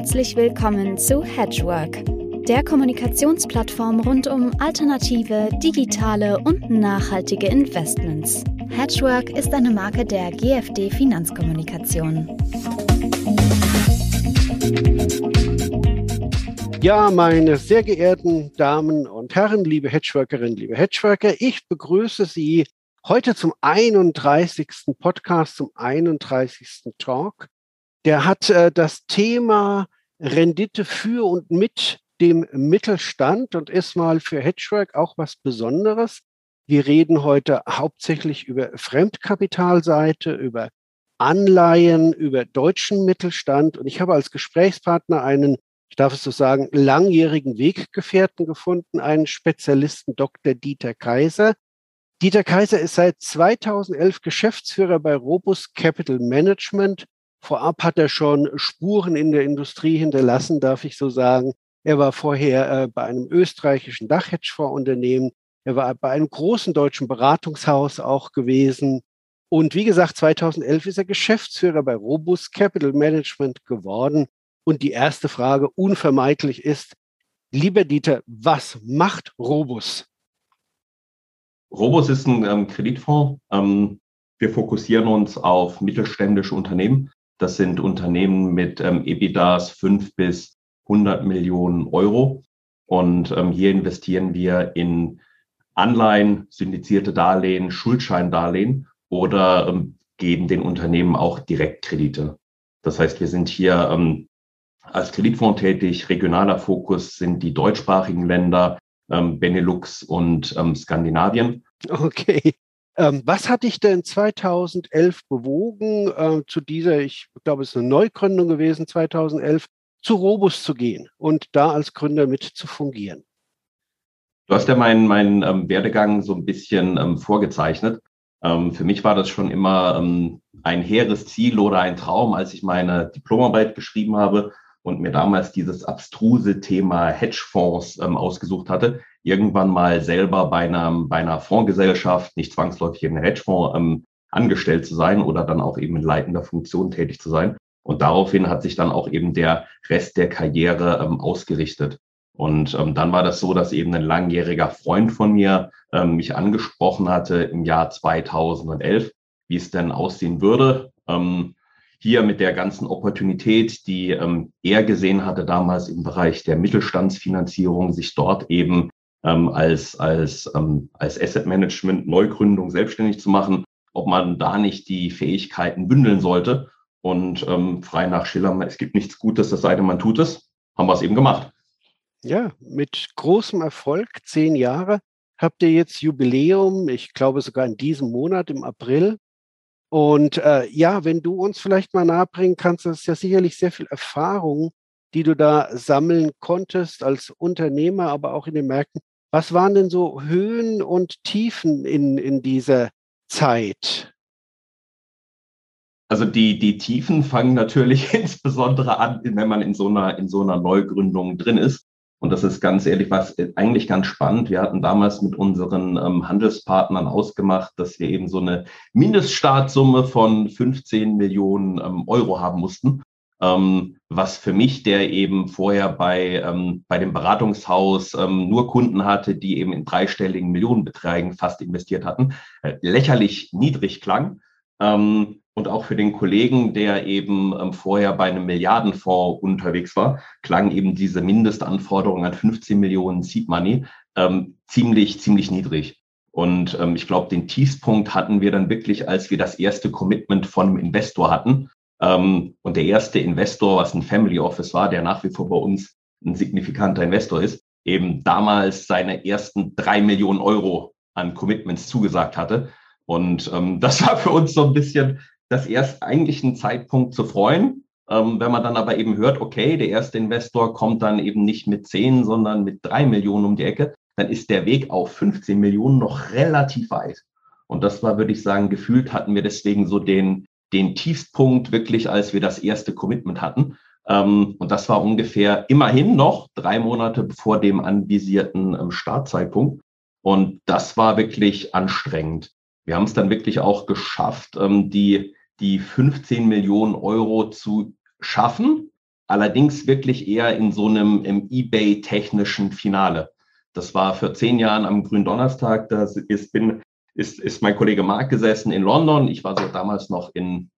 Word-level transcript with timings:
Herzlich 0.00 0.34
willkommen 0.34 0.96
zu 0.96 1.22
Hedgework, 1.22 2.02
der 2.46 2.64
Kommunikationsplattform 2.64 4.00
rund 4.00 4.26
um 4.28 4.50
alternative, 4.58 5.50
digitale 5.62 6.38
und 6.38 6.70
nachhaltige 6.70 7.48
Investments. 7.48 8.42
Hedgework 8.70 9.28
ist 9.28 9.52
eine 9.52 9.70
Marke 9.70 10.06
der 10.06 10.30
GFD 10.30 10.88
Finanzkommunikation. 10.88 12.34
Ja, 16.80 17.10
meine 17.10 17.58
sehr 17.58 17.82
geehrten 17.82 18.54
Damen 18.56 19.06
und 19.06 19.34
Herren, 19.34 19.66
liebe 19.66 19.90
Hedgeworkerinnen, 19.90 20.56
liebe 20.56 20.76
Hedgeworker, 20.78 21.34
ich 21.40 21.68
begrüße 21.68 22.24
Sie 22.24 22.66
heute 23.06 23.34
zum 23.34 23.52
31. 23.60 24.66
Podcast, 24.98 25.56
zum 25.56 25.70
31. 25.74 26.84
Talk 26.96 27.50
der 28.04 28.24
hat 28.24 28.50
äh, 28.50 28.70
das 28.72 29.06
Thema 29.06 29.86
Rendite 30.20 30.84
für 30.84 31.24
und 31.26 31.50
mit 31.50 31.98
dem 32.20 32.46
Mittelstand 32.52 33.54
und 33.54 33.70
ist 33.70 33.96
mal 33.96 34.20
für 34.20 34.40
Hedgework 34.40 34.94
auch 34.94 35.16
was 35.16 35.36
Besonderes. 35.36 36.20
Wir 36.66 36.86
reden 36.86 37.24
heute 37.24 37.62
hauptsächlich 37.68 38.44
über 38.46 38.70
Fremdkapitalseite, 38.76 40.32
über 40.32 40.68
Anleihen, 41.18 42.12
über 42.12 42.44
deutschen 42.44 43.04
Mittelstand. 43.06 43.78
Und 43.78 43.86
ich 43.86 44.00
habe 44.00 44.12
als 44.12 44.30
Gesprächspartner 44.30 45.24
einen, 45.24 45.56
ich 45.88 45.96
darf 45.96 46.12
es 46.12 46.22
so 46.22 46.30
sagen, 46.30 46.68
langjährigen 46.70 47.56
Weggefährten 47.56 48.46
gefunden, 48.46 49.00
einen 49.00 49.26
Spezialisten 49.26 50.14
Dr. 50.16 50.54
Dieter 50.54 50.94
Kaiser. 50.94 51.54
Dieter 52.22 52.44
Kaiser 52.44 52.78
ist 52.78 52.94
seit 52.94 53.16
2011 53.20 54.20
Geschäftsführer 54.20 55.00
bei 55.00 55.16
Robust 55.16 55.74
Capital 55.74 56.18
Management 56.18 57.06
Vorab 57.42 57.82
hat 57.82 57.98
er 57.98 58.08
schon 58.08 58.50
Spuren 58.56 59.16
in 59.16 59.32
der 59.32 59.42
Industrie 59.42 59.96
hinterlassen, 59.96 60.60
darf 60.60 60.84
ich 60.84 60.96
so 60.96 61.08
sagen. 61.08 61.54
Er 61.82 61.98
war 61.98 62.12
vorher 62.12 62.82
äh, 62.82 62.88
bei 62.88 63.04
einem 63.04 63.26
österreichischen 63.30 64.08
Dach-Hedgefonds-Unternehmen. 64.08 65.30
Er 65.64 65.76
war 65.76 65.94
bei 65.94 66.10
einem 66.10 66.28
großen 66.28 66.74
deutschen 66.74 67.08
Beratungshaus 67.08 68.00
auch 68.00 68.32
gewesen. 68.32 69.02
Und 69.48 69.74
wie 69.74 69.84
gesagt, 69.84 70.16
2011 70.16 70.86
ist 70.86 70.98
er 70.98 71.04
Geschäftsführer 71.04 71.82
bei 71.82 71.94
Robust 71.94 72.52
Capital 72.52 72.92
Management 72.92 73.64
geworden. 73.64 74.26
Und 74.64 74.82
die 74.82 74.90
erste 74.90 75.28
Frage 75.28 75.70
unvermeidlich 75.70 76.64
ist, 76.64 76.94
lieber 77.50 77.84
Dieter, 77.84 78.22
was 78.26 78.78
macht 78.84 79.32
Robus? 79.38 80.06
Robus 81.72 82.08
ist 82.10 82.26
ein 82.26 82.44
ähm, 82.44 82.66
Kreditfonds. 82.66 83.40
Ähm, 83.50 84.00
wir 84.38 84.50
fokussieren 84.50 85.06
uns 85.06 85.36
auf 85.36 85.80
mittelständische 85.80 86.54
Unternehmen. 86.54 87.10
Das 87.40 87.56
sind 87.56 87.80
Unternehmen 87.80 88.52
mit 88.52 88.82
ähm, 88.82 89.06
EBITDAs 89.06 89.70
fünf 89.70 90.14
bis 90.14 90.58
100 90.84 91.24
Millionen 91.24 91.86
Euro. 91.86 92.42
Und 92.84 93.32
ähm, 93.34 93.50
hier 93.50 93.70
investieren 93.70 94.34
wir 94.34 94.72
in 94.76 95.22
Anleihen, 95.74 96.48
syndizierte 96.50 97.14
Darlehen, 97.14 97.70
Schuldscheindarlehen 97.70 98.88
oder 99.08 99.68
ähm, 99.68 99.96
geben 100.18 100.48
den 100.48 100.60
Unternehmen 100.60 101.16
auch 101.16 101.38
Direktkredite. 101.38 102.38
Das 102.82 102.98
heißt, 102.98 103.20
wir 103.20 103.28
sind 103.28 103.48
hier 103.48 103.88
ähm, 103.90 104.28
als 104.82 105.10
Kreditfonds 105.10 105.62
tätig. 105.62 106.10
Regionaler 106.10 106.58
Fokus 106.58 107.16
sind 107.16 107.42
die 107.42 107.54
deutschsprachigen 107.54 108.26
Länder, 108.26 108.78
ähm, 109.10 109.40
Benelux 109.40 110.02
und 110.02 110.54
ähm, 110.58 110.76
Skandinavien. 110.76 111.64
Okay. 111.88 112.54
Ähm, 113.00 113.22
was 113.24 113.48
hat 113.48 113.62
dich 113.62 113.80
denn 113.80 114.04
2011 114.04 115.22
bewogen, 115.26 116.08
äh, 116.08 116.42
zu 116.46 116.60
dieser, 116.60 117.00
ich 117.00 117.28
glaube, 117.44 117.62
es 117.62 117.70
ist 117.70 117.78
eine 117.78 117.88
Neugründung 117.88 118.46
gewesen, 118.46 118.86
2011, 118.86 119.64
zu 120.02 120.16
Robus 120.16 120.62
zu 120.62 120.74
gehen 120.74 121.08
und 121.16 121.46
da 121.52 121.70
als 121.70 121.94
Gründer 121.94 122.26
mit 122.26 122.42
zu 122.42 122.66
fungieren? 122.66 123.24
Du 124.48 124.54
hast 124.54 124.68
ja 124.68 124.74
meinen, 124.74 125.06
meinen 125.06 125.42
ähm, 125.42 125.66
Werdegang 125.70 126.20
so 126.20 126.34
ein 126.34 126.44
bisschen 126.44 126.98
ähm, 126.98 127.16
vorgezeichnet. 127.16 128.02
Ähm, 128.42 128.74
für 128.74 128.84
mich 128.84 129.02
war 129.02 129.14
das 129.14 129.30
schon 129.30 129.50
immer 129.50 129.96
ähm, 129.96 130.42
ein 130.62 130.82
hehres 130.82 131.24
Ziel 131.24 131.58
oder 131.58 131.80
ein 131.80 131.96
Traum, 131.96 132.34
als 132.34 132.52
ich 132.52 132.62
meine 132.62 133.10
Diplomarbeit 133.14 133.74
geschrieben 133.74 134.16
habe 134.16 134.52
und 134.82 135.00
mir 135.00 135.10
damals 135.10 135.52
dieses 135.52 135.84
abstruse 135.84 136.60
Thema 136.60 137.08
Hedgefonds 137.08 137.98
ähm, 137.98 138.18
ausgesucht 138.18 138.68
hatte, 138.68 139.00
irgendwann 139.22 139.68
mal 139.68 140.02
selber 140.02 140.46
bei 140.46 140.60
einer, 140.60 140.90
bei 141.06 141.16
einer 141.16 141.40
Fondsgesellschaft, 141.40 142.36
nicht 142.36 142.52
zwangsläufig 142.52 143.02
in 143.02 143.16
einem 143.16 143.24
Hedgefonds, 143.24 143.76
ähm, 143.76 144.06
angestellt 144.30 144.86
zu 144.86 144.94
sein 144.94 145.20
oder 145.20 145.44
dann 145.44 145.60
auch 145.60 145.78
eben 145.78 145.96
in 145.96 146.02
leitender 146.02 146.42
Funktion 146.42 146.90
tätig 146.90 147.18
zu 147.20 147.30
sein. 147.30 147.56
Und 147.82 148.02
daraufhin 148.02 148.48
hat 148.48 148.62
sich 148.62 148.76
dann 148.76 148.92
auch 148.92 149.08
eben 149.08 149.34
der 149.34 149.66
Rest 149.88 150.16
der 150.16 150.28
Karriere 150.28 151.04
ähm, 151.04 151.20
ausgerichtet. 151.20 151.98
Und 152.36 152.74
ähm, 152.74 152.94
dann 152.94 153.12
war 153.12 153.22
das 153.22 153.40
so, 153.40 153.52
dass 153.54 153.72
eben 153.72 153.94
ein 153.94 154.02
langjähriger 154.02 154.68
Freund 154.68 155.12
von 155.12 155.32
mir 155.32 155.70
ähm, 155.92 156.16
mich 156.16 156.34
angesprochen 156.34 157.08
hatte 157.08 157.42
im 157.42 157.64
Jahr 157.64 157.90
2011, 157.90 159.10
wie 159.48 159.56
es 159.56 159.70
denn 159.70 159.92
aussehen 159.92 160.40
würde. 160.40 160.92
Ähm, 161.08 161.54
hier 161.98 162.22
mit 162.22 162.40
der 162.40 162.54
ganzen 162.54 162.86
Opportunität, 162.86 163.86
die 163.86 164.10
ähm, 164.12 164.52
er 164.62 164.84
gesehen 164.84 165.26
hatte 165.26 165.44
damals 165.44 165.88
im 165.90 166.02
Bereich 166.02 166.44
der 166.44 166.56
Mittelstandsfinanzierung, 166.56 167.92
sich 167.92 168.14
dort 168.14 168.48
eben 168.48 168.90
ähm, 169.24 169.48
als, 169.48 169.98
als, 169.98 170.50
ähm, 170.54 170.90
als 170.94 171.20
Asset 171.20 171.46
Management 171.46 172.06
Neugründung 172.06 172.70
selbstständig 172.70 173.20
zu 173.20 173.30
machen, 173.30 173.64
ob 173.92 174.06
man 174.06 174.38
da 174.38 174.58
nicht 174.58 174.88
die 174.88 175.10
Fähigkeiten 175.10 175.88
bündeln 175.88 176.20
sollte. 176.20 176.70
Und 177.02 177.46
ähm, 177.48 177.82
frei 177.82 178.06
nach 178.06 178.26
Schiller, 178.26 178.58
es 178.66 178.76
gibt 178.76 178.94
nichts 178.94 179.18
Gutes, 179.18 179.50
das 179.50 179.62
sei 179.62 179.74
denn, 179.74 179.86
man 179.86 179.98
tut 179.98 180.18
es, 180.18 180.50
haben 180.76 180.86
wir 180.86 180.94
es 180.94 181.02
eben 181.02 181.14
gemacht. 181.14 181.50
Ja, 182.22 182.50
mit 182.60 183.08
großem 183.16 183.62
Erfolg, 183.62 184.08
zehn 184.24 184.54
Jahre, 184.54 185.00
habt 185.38 185.62
ihr 185.62 185.70
jetzt 185.70 186.02
Jubiläum, 186.02 186.90
ich 186.90 187.14
glaube 187.14 187.40
sogar 187.40 187.64
in 187.64 187.78
diesem 187.78 188.10
Monat, 188.10 188.50
im 188.50 188.62
April. 188.62 189.16
Und 189.88 190.36
äh, 190.36 190.66
ja, 190.68 191.04
wenn 191.04 191.22
du 191.22 191.34
uns 191.34 191.58
vielleicht 191.58 191.94
mal 191.94 192.04
nahebringen 192.04 192.56
kannst, 192.56 192.84
das 192.84 193.00
ist 193.00 193.06
ja 193.06 193.14
sicherlich 193.14 193.56
sehr 193.56 193.72
viel 193.72 193.86
Erfahrung, 193.86 194.72
die 195.14 195.22
du 195.22 195.34
da 195.34 195.68
sammeln 195.72 196.30
konntest 196.38 197.02
als 197.02 197.30
Unternehmer, 197.30 198.08
aber 198.08 198.34
auch 198.34 198.46
in 198.46 198.54
den 198.54 198.66
Märkten. 198.66 199.00
Was 199.32 199.52
waren 199.52 199.74
denn 199.74 199.90
so 199.90 200.22
Höhen 200.22 200.82
und 200.82 201.22
Tiefen 201.22 201.84
in, 201.84 202.18
in 202.18 202.42
dieser 202.42 202.90
Zeit? 203.28 204.12
Also 206.08 206.24
die, 206.24 206.58
die 206.58 206.78
Tiefen 206.78 207.22
fangen 207.22 207.54
natürlich 207.54 208.12
insbesondere 208.14 208.98
an, 208.98 209.20
wenn 209.22 209.48
man 209.48 209.62
in 209.62 209.74
so 209.74 209.86
einer, 209.86 210.18
in 210.18 210.28
so 210.28 210.42
einer 210.42 210.60
Neugründung 210.60 211.38
drin 211.38 211.58
ist. 211.58 211.86
Und 212.18 212.30
das 212.30 212.44
ist 212.44 212.60
ganz 212.60 212.84
ehrlich 212.84 213.10
was 213.10 213.36
eigentlich 213.54 213.86
ganz 213.86 214.06
spannend. 214.06 214.50
Wir 214.50 214.60
hatten 214.60 214.82
damals 214.82 215.22
mit 215.22 215.36
unseren 215.36 215.96
ähm, 215.96 216.28
Handelspartnern 216.28 217.06
ausgemacht, 217.06 217.72
dass 217.76 217.98
wir 217.98 218.10
eben 218.10 218.28
so 218.28 218.40
eine 218.40 218.64
Mindeststartsumme 218.92 220.04
von 220.04 220.48
15 220.48 221.16
Millionen 221.16 221.78
ähm, 221.78 222.04
Euro 222.08 222.40
haben 222.40 222.60
mussten 222.60 223.02
ähm, 223.40 223.96
was 224.08 224.36
für 224.36 224.52
mich, 224.52 224.82
der 224.82 225.10
eben 225.10 225.48
vorher 225.48 225.88
bei, 225.88 226.42
ähm, 226.42 226.84
bei 226.88 226.98
dem 226.98 227.12
Beratungshaus 227.12 228.14
ähm, 228.14 228.48
nur 228.48 228.68
Kunden 228.68 229.04
hatte, 229.04 229.36
die 229.36 229.58
eben 229.58 229.72
in 229.72 229.84
dreistelligen 229.84 230.50
Millionenbeträgen 230.50 231.34
fast 231.34 231.62
investiert 231.62 232.04
hatten, 232.04 232.34
äh, 232.62 232.74
lächerlich 232.82 233.50
niedrig 233.52 234.00
klang. 234.00 234.40
Ähm, 234.80 235.40
und 235.54 235.68
auch 235.68 235.84
für 235.84 235.96
den 235.96 236.12
Kollegen, 236.12 236.74
der 236.74 237.06
eben 237.06 237.54
ähm, 237.58 237.72
vorher 237.72 238.12
bei 238.14 238.30
einem 238.30 238.46
Milliardenfonds 238.46 239.42
unterwegs 239.42 239.94
war, 239.96 240.20
klang 240.42 240.70
eben 240.70 240.94
diese 240.94 241.20
Mindestanforderung 241.20 242.24
an 242.24 242.34
15 242.34 242.78
Millionen 242.78 243.22
Seed 243.22 243.48
Money 243.48 243.84
ähm, 244.16 244.56
ziemlich, 244.66 245.20
ziemlich 245.20 245.50
niedrig. 245.50 246.00
Und 246.32 246.78
ähm, 246.80 246.94
ich 246.94 247.06
glaube, 247.06 247.28
den 247.28 247.48
Tiefspunkt 247.48 248.14
hatten 248.14 248.40
wir 248.40 248.52
dann 248.52 248.70
wirklich, 248.70 249.08
als 249.08 249.30
wir 249.30 249.38
das 249.38 249.56
erste 249.56 249.90
Commitment 249.90 250.46
von 250.46 250.68
einem 250.68 250.78
Investor 250.78 251.30
hatten, 251.30 251.70
ähm, 252.00 252.54
und 252.62 252.76
der 252.76 252.84
erste 252.84 253.18
Investor, 253.18 253.78
was 253.78 253.94
ein 253.94 254.02
Family 254.02 254.38
Office 254.38 254.72
war, 254.74 254.88
der 254.88 255.02
nach 255.02 255.22
wie 255.22 255.30
vor 255.30 255.48
bei 255.48 255.56
uns 255.56 255.96
ein 256.24 256.34
signifikanter 256.34 257.02
Investor 257.02 257.42
ist, 257.42 257.62
eben 257.84 258.24
damals 258.24 258.86
seine 258.86 259.24
ersten 259.24 259.74
drei 259.76 260.00
Millionen 260.00 260.40
Euro 260.40 260.94
an 261.14 261.34
Commitments 261.34 261.88
zugesagt 261.88 262.36
hatte. 262.36 262.70
Und 263.06 263.50
ähm, 263.52 263.80
das 263.80 264.06
war 264.06 264.16
für 264.16 264.30
uns 264.30 264.54
so 264.54 264.66
ein 264.66 264.72
bisschen 264.72 265.20
das 265.48 265.66
erst 265.66 266.02
eigentlich 266.02 266.44
ein 266.44 266.56
Zeitpunkt 266.56 267.14
zu 267.14 267.24
freuen. 267.24 267.84
Ähm, 268.08 268.40
wenn 268.40 268.50
man 268.50 268.62
dann 268.62 268.76
aber 268.76 268.96
eben 268.96 269.16
hört, 269.16 269.40
okay, 269.40 269.76
der 269.76 269.88
erste 269.88 270.18
Investor 270.18 270.74
kommt 270.74 271.02
dann 271.02 271.18
eben 271.18 271.44
nicht 271.44 271.66
mit 271.66 271.86
zehn, 271.86 272.24
sondern 272.24 272.64
mit 272.64 272.80
drei 272.82 273.06
Millionen 273.06 273.44
um 273.44 273.56
die 273.56 273.64
Ecke, 273.64 273.94
dann 274.16 274.28
ist 274.28 274.50
der 274.50 274.66
Weg 274.66 274.90
auf 274.90 275.12
15 275.12 275.58
Millionen 275.58 275.98
noch 275.98 276.32
relativ 276.32 276.90
weit. 276.90 277.22
Und 277.66 277.84
das 277.84 278.02
war, 278.02 278.18
würde 278.18 278.32
ich 278.32 278.42
sagen, 278.42 278.68
gefühlt 278.68 279.12
hatten 279.12 279.34
wir 279.34 279.42
deswegen 279.42 279.86
so 279.86 280.00
den, 280.00 280.46
den 280.72 280.94
Tiefpunkt 280.94 281.72
wirklich, 281.72 282.08
als 282.08 282.32
wir 282.32 282.40
das 282.40 282.58
erste 282.58 282.94
Commitment 282.94 283.40
hatten. 283.40 283.76
Ähm, 284.06 284.56
und 284.58 284.70
das 284.70 284.88
war 284.88 285.02
ungefähr 285.02 285.66
immerhin 285.68 286.16
noch 286.16 286.48
drei 286.54 286.78
Monate 286.78 287.28
vor 287.30 287.60
dem 287.60 287.80
anvisierten 287.80 288.74
ähm, 288.74 288.90
Startzeitpunkt. 288.90 289.82
Und 290.22 290.60
das 290.66 290.96
war 290.96 291.16
wirklich 291.16 291.74
anstrengend. 291.74 292.52
Wir 292.84 292.96
haben 292.96 293.04
es 293.04 293.14
dann 293.14 293.30
wirklich 293.30 293.60
auch 293.60 293.86
geschafft, 293.86 294.56
ähm, 294.58 294.90
die, 294.90 295.34
die 295.60 295.78
15 295.78 296.46
Millionen 296.46 296.94
Euro 296.94 297.50
zu 297.50 297.94
schaffen. 298.20 298.90
allerdings 299.26 299.86
wirklich 299.86 300.26
eher 300.26 300.56
in 300.56 300.72
so 300.72 300.88
einem 300.88 301.24
eBay-technischen 301.50 302.72
Finale. 302.72 303.30
Das 303.72 303.94
war 303.94 304.14
vor 304.14 304.34
zehn 304.34 304.58
Jahren 304.58 304.84
am 304.84 305.04
Grünen 305.04 305.24
Donnerstag. 305.24 305.88
Da 305.88 306.02
ist, 306.02 306.52
bin, 306.52 306.82
ist, 307.14 307.40
ist 307.40 307.62
mein 307.62 307.76
Kollege 307.76 308.02
Marc 308.02 308.30
gesessen 308.30 308.72
in 308.72 308.82
London. 308.82 309.28
Ich 309.28 309.44
war 309.44 309.58
so 309.58 309.68
damals 309.68 310.10
noch 310.10 310.30
in, 310.34 310.70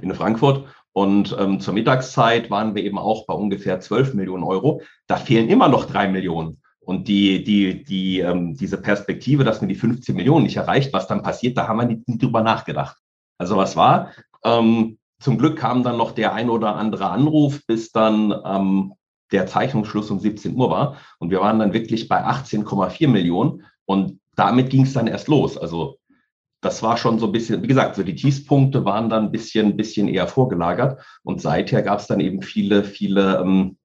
in 0.00 0.14
Frankfurt. 0.14 0.66
Und 0.92 1.36
ähm, 1.38 1.60
zur 1.60 1.74
Mittagszeit 1.74 2.50
waren 2.50 2.74
wir 2.74 2.82
eben 2.82 2.98
auch 2.98 3.26
bei 3.26 3.34
ungefähr 3.34 3.80
12 3.80 4.14
Millionen 4.14 4.44
Euro. 4.44 4.82
Da 5.06 5.16
fehlen 5.16 5.48
immer 5.48 5.68
noch 5.68 5.84
drei 5.84 6.08
Millionen. 6.08 6.60
Und 6.80 7.06
die, 7.06 7.44
die, 7.44 7.84
die, 7.84 8.20
ähm, 8.20 8.56
diese 8.56 8.80
Perspektive, 8.80 9.44
dass 9.44 9.60
man 9.60 9.68
die 9.68 9.74
15 9.74 10.16
Millionen 10.16 10.44
nicht 10.44 10.56
erreicht, 10.56 10.92
was 10.92 11.06
dann 11.06 11.22
passiert, 11.22 11.56
da 11.58 11.68
haben 11.68 11.76
wir 11.76 11.86
nicht, 11.86 12.08
nicht 12.08 12.22
drüber 12.22 12.42
nachgedacht. 12.42 12.96
Also 13.36 13.56
was 13.56 13.76
war? 13.76 14.12
Ähm, 14.42 14.98
zum 15.20 15.36
Glück 15.36 15.58
kam 15.58 15.82
dann 15.82 15.96
noch 15.96 16.12
der 16.12 16.32
ein 16.32 16.48
oder 16.48 16.76
andere 16.76 17.10
Anruf, 17.10 17.60
bis 17.66 17.92
dann 17.92 18.34
ähm, 18.44 18.94
der 19.32 19.46
Zeichnungsschluss 19.46 20.10
um 20.10 20.18
17 20.18 20.56
Uhr 20.56 20.70
war. 20.70 20.96
Und 21.18 21.30
wir 21.30 21.40
waren 21.40 21.58
dann 21.58 21.72
wirklich 21.72 22.08
bei 22.08 22.24
18,4 22.24 23.08
Millionen. 23.08 23.64
Und 23.84 24.20
damit 24.38 24.70
ging 24.70 24.82
es 24.82 24.92
dann 24.92 25.06
erst 25.06 25.28
los. 25.28 25.58
Also 25.58 25.98
das 26.60 26.82
war 26.82 26.96
schon 26.96 27.18
so 27.18 27.26
ein 27.26 27.32
bisschen, 27.32 27.62
wie 27.62 27.68
gesagt, 27.68 27.96
so 27.96 28.02
die 28.02 28.14
Tiefpunkte 28.14 28.84
waren 28.84 29.08
dann 29.08 29.26
ein 29.26 29.32
bisschen, 29.32 29.76
bisschen 29.76 30.08
eher 30.08 30.26
vorgelagert. 30.26 31.00
Und 31.22 31.40
seither 31.40 31.82
gab 31.82 31.98
es 32.00 32.06
dann 32.06 32.20
eben 32.20 32.42
viele, 32.42 32.84
viele, 32.84 33.38
ähm, 33.38 33.76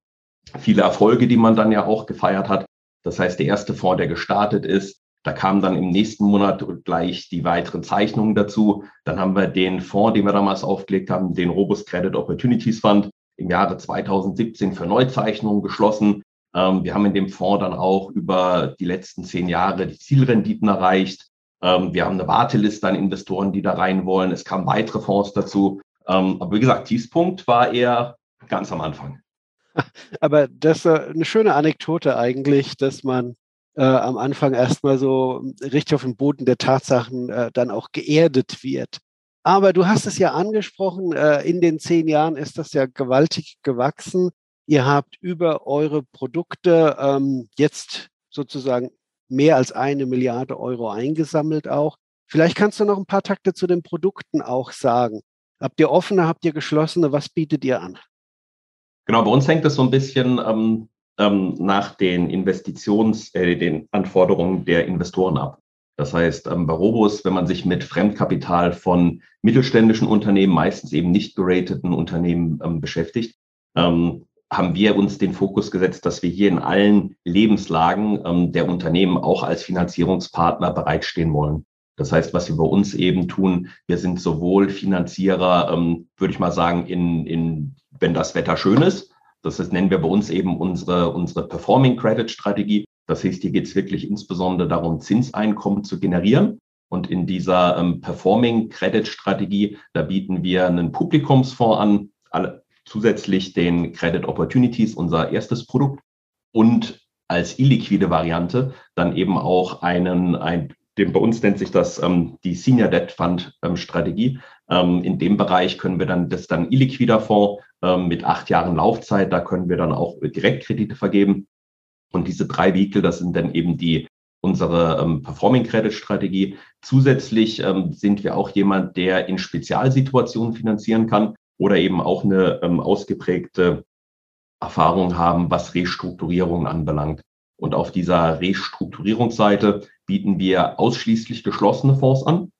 viele 0.60 0.82
Erfolge, 0.82 1.28
die 1.28 1.38
man 1.38 1.56
dann 1.56 1.72
ja 1.72 1.86
auch 1.86 2.06
gefeiert 2.06 2.50
hat. 2.50 2.66
Das 3.04 3.20
heißt, 3.20 3.40
der 3.40 3.48
erste 3.48 3.74
Fonds, 3.74 3.98
der 3.98 4.08
gestartet 4.08 4.66
ist, 4.66 5.02
da 5.24 5.32
kamen 5.32 5.62
dann 5.62 5.78
im 5.78 5.90
nächsten 5.90 6.26
Monat 6.26 6.66
gleich 6.84 7.30
die 7.30 7.44
weiteren 7.44 7.82
Zeichnungen 7.82 8.36
dazu. 8.36 8.84
Dann 9.06 9.20
haben 9.20 9.36
wir 9.36 9.48
den 9.48 9.80
Fonds, 9.80 10.16
den 10.16 10.26
wir 10.26 10.34
damals 10.34 10.64
aufgelegt 10.64 11.10
haben, 11.10 11.34
den 11.34 11.50
Robust 11.50 11.88
Credit 11.88 12.16
Opportunities 12.16 12.80
Fund, 12.80 13.10
im 13.38 13.50
Jahre 13.50 13.78
2017 13.78 14.74
für 14.74 14.86
Neuzeichnungen 14.86 15.64
geschlossen. 15.64 16.24
Ähm, 16.56 16.84
wir 16.84 16.94
haben 16.94 17.06
in 17.06 17.14
dem 17.14 17.30
Fonds 17.30 17.64
dann 17.64 17.74
auch 17.74 18.10
über 18.12 18.76
die 18.80 18.86
letzten 18.86 19.24
zehn 19.24 19.48
Jahre 19.48 19.88
die 19.88 19.98
Zielrenditen 19.98 20.68
erreicht. 20.68 21.28
Ähm, 21.62 21.94
wir 21.94 22.06
haben 22.06 22.20
eine 22.20 22.28
Warteliste 22.28 22.88
an 22.88 22.96
Investoren, 22.96 23.52
die 23.52 23.62
da 23.62 23.74
rein 23.74 24.06
wollen. 24.06 24.32
Es 24.32 24.46
kamen 24.46 24.68
weitere 24.68 25.00
Fonds 25.00 25.34
dazu. 25.34 25.82
Ähm, 26.08 26.42
aber 26.42 26.56
wie 26.56 26.60
gesagt, 26.60 26.88
Tiefpunkt 26.88 27.48
war 27.48 27.72
eher 27.72 28.18
ganz 28.48 28.72
am 28.72 28.82
Anfang. 28.82 29.20
Aber 30.20 30.48
das 30.48 30.80
ist 30.80 30.86
eine 30.86 31.26
schöne 31.26 31.56
Anekdote 31.56 32.18
eigentlich, 32.18 32.76
dass 32.78 33.04
man 33.04 33.36
äh, 33.76 33.84
am 33.84 34.18
Anfang 34.18 34.54
erstmal 34.54 34.98
so 34.98 35.44
richtig 35.62 35.96
auf 35.96 36.04
dem 36.04 36.16
Boden 36.16 36.46
der 36.46 36.58
Tatsachen 36.58 37.30
äh, 37.30 37.52
dann 37.54 37.72
auch 37.72 37.88
geerdet 37.92 38.64
wird. 38.64 39.00
Aber 39.44 39.74
du 39.74 39.88
hast 39.88 40.06
es 40.06 40.18
ja 40.18 40.32
angesprochen, 40.32 41.14
äh, 41.14 41.42
in 41.42 41.60
den 41.60 41.80
zehn 41.80 42.08
Jahren 42.08 42.38
ist 42.38 42.58
das 42.58 42.74
ja 42.74 42.86
gewaltig 42.86 43.58
gewachsen. 43.64 44.30
Ihr 44.66 44.86
habt 44.86 45.18
über 45.20 45.68
eure 45.68 46.04
Produkte 46.04 46.96
ähm, 47.00 47.50
jetzt 47.58 48.10
sozusagen 48.30 48.90
mehr 49.30 49.58
als 49.58 49.72
eine 49.72 50.06
Milliarde 50.06 50.60
Euro 50.60 50.90
eingesammelt 50.90 51.68
auch. 51.68 51.98
Vielleicht 52.28 52.56
kannst 52.56 52.80
du 52.80 52.86
noch 52.86 52.98
ein 52.98 53.06
paar 53.06 53.22
Takte 53.22 53.54
zu 53.54 53.68
den 53.68 53.84
Produkten 53.84 54.42
auch 54.42 54.72
sagen. 54.72 55.22
Habt 55.60 55.80
ihr 55.80 55.92
offene, 55.92 56.28
habt 56.28 56.46
ihr 56.46 56.54
geschlossene? 56.54 57.12
Was 57.12 57.30
bietet 57.30 57.64
ihr 57.66 57.82
an? 57.82 57.98
Genau, 59.06 59.24
bei 59.24 59.32
uns 59.32 59.48
hängt 59.48 59.66
es 59.66 59.76
so 59.76 59.82
ein 59.82 59.92
bisschen 59.92 60.40
ähm, 60.40 60.90
ähm, 61.18 61.56
nach 61.60 61.96
den 61.96 62.30
Investitions-, 62.30 63.34
äh, 63.36 63.56
den 63.56 63.88
Anforderungen 63.92 64.66
der 64.66 64.88
Investoren 64.88 65.38
ab. 65.38 65.60
Das 65.98 66.14
heißt, 66.14 66.48
ähm, 66.48 66.66
bei 66.66 66.74
Robus, 66.74 67.24
wenn 67.24 67.34
man 67.34 67.48
sich 67.48 67.66
mit 67.66 67.84
Fremdkapital 67.84 68.74
von 68.74 69.22
mittelständischen 69.42 70.08
Unternehmen, 70.08 70.54
meistens 70.54 70.92
eben 70.94 71.12
nicht 71.12 71.36
gerateten 71.36 71.94
Unternehmen 71.94 72.60
ähm, 72.64 72.82
beschäftigt, 72.82 73.36
ähm, 73.76 74.26
haben 74.58 74.76
wir 74.76 74.96
uns 74.96 75.18
den 75.18 75.34
Fokus 75.34 75.72
gesetzt, 75.72 76.06
dass 76.06 76.24
wir 76.24 76.30
hier 76.30 76.50
in 76.50 76.60
allen 76.60 77.16
Lebenslagen 77.26 78.20
ähm, 78.26 78.52
der 78.52 78.68
Unternehmen 78.68 79.18
auch 79.18 79.44
als 79.44 79.64
Finanzierungspartner 79.64 80.72
bereitstehen 80.72 81.34
wollen. 81.34 81.66
Das 81.96 82.12
heißt, 82.12 82.34
was 82.34 82.50
wir 82.50 82.58
bei 82.58 82.64
uns 82.64 82.94
eben 82.94 83.28
tun, 83.28 83.70
wir 83.88 83.98
sind 83.98 84.20
sowohl 84.20 84.70
Finanzierer, 84.70 85.72
ähm, 85.72 86.08
würde 86.18 86.34
ich 86.34 86.40
mal 86.40 86.52
sagen, 86.52 86.88
in, 86.88 87.26
in, 87.28 87.76
wenn 88.00 88.14
das 88.14 88.34
Wetter 88.36 88.58
schön 88.58 88.82
ist. 88.82 89.12
Das 89.44 89.60
ist, 89.60 89.74
nennen 89.74 89.90
wir 89.90 90.00
bei 90.00 90.08
uns 90.08 90.30
eben 90.30 90.58
unsere, 90.58 91.12
unsere 91.12 91.48
Performing 91.48 91.98
Credit 91.98 92.32
Strategie. 92.32 92.86
Das 93.08 93.24
heißt, 93.24 93.42
hier 93.42 93.52
geht 93.52 93.68
es 93.68 93.76
wirklich 93.76 94.10
insbesondere 94.10 94.68
darum, 94.68 95.02
Zinseinkommen 95.02 95.84
zu 95.84 96.00
generieren. 96.00 96.60
Und 96.90 97.10
in 97.10 97.28
dieser 97.28 97.78
ähm, 97.78 98.02
Performing 98.02 98.70
Credit 98.70 99.08
Strategie, 99.08 99.78
da 99.94 100.04
bieten 100.04 100.44
wir 100.44 100.68
einen 100.68 100.92
Publikumsfonds 100.92 101.78
an, 101.78 102.10
alle, 102.32 102.63
zusätzlich 102.86 103.54
den 103.54 103.94
Credit 103.94 104.26
Opportunities, 104.26 104.96
unser 104.96 105.32
erstes 105.32 105.66
Produkt, 105.66 106.02
und 106.52 107.02
als 107.28 107.58
illiquide 107.58 108.10
Variante 108.10 108.74
dann 108.96 109.16
eben 109.16 109.38
auch 109.38 109.82
einen, 109.82 110.36
ein, 110.36 110.74
dem, 110.98 111.14
bei 111.14 111.20
uns 111.20 111.42
nennt 111.42 111.58
sich 111.58 111.72
das 111.72 112.02
ähm, 112.02 112.38
die 112.44 112.54
Senior 112.54 112.90
Debt 112.90 113.12
Fund 113.12 113.58
ähm, 113.64 113.76
Strategie. 113.76 114.40
Ähm, 114.70 115.04
in 115.04 115.18
dem 115.18 115.38
Bereich 115.38 115.78
können 115.78 116.00
wir 116.00 116.06
dann, 116.06 116.30
das 116.30 116.48
dann 116.48 116.72
illiquider 116.72 117.20
Fonds 117.20 117.64
ähm, 117.82 118.08
mit 118.08 118.24
acht 118.24 118.50
Jahren 118.50 118.76
Laufzeit, 118.76 119.34
da 119.34 119.40
können 119.40 119.70
wir 119.70 119.78
dann 119.78 119.92
auch 119.92 120.20
Direktkredite 120.22 120.96
vergeben. 120.96 121.48
Und 122.12 122.28
diese 122.28 122.46
drei 122.46 122.76
Vehikel, 122.76 123.02
das 123.02 123.18
sind 123.18 123.36
dann 123.36 123.56
eben 123.56 123.78
die 123.78 124.08
unsere 124.42 125.02
ähm, 125.02 125.24
Performing 125.24 125.64
Credit 125.64 125.94
Strategie. 125.94 126.58
Zusätzlich 126.82 127.64
ähm, 127.64 127.94
sind 127.94 128.24
wir 128.24 128.38
auch 128.38 128.50
jemand, 128.50 128.98
der 128.98 129.28
in 129.28 129.38
Spezialsituationen 129.38 130.54
finanzieren 130.54 131.08
kann 131.08 131.34
oder 131.58 131.78
eben 131.78 132.02
auch 132.02 132.24
eine 132.24 132.62
ähm, 132.64 132.80
ausgeprägte 132.80 133.86
Erfahrung 134.60 135.18
haben, 135.18 135.52
was 135.52 135.76
Restrukturierung 135.76 136.68
anbelangt. 136.68 137.22
Und 137.58 137.76
auf 137.76 137.92
dieser 137.92 138.40
Restrukturierungsseite 138.42 139.88
bieten 140.06 140.40
wir 140.40 140.80
ausschließlich 140.80 141.44
geschlossene 141.44 141.96
Fonds 141.96 142.26
an. 142.26 142.52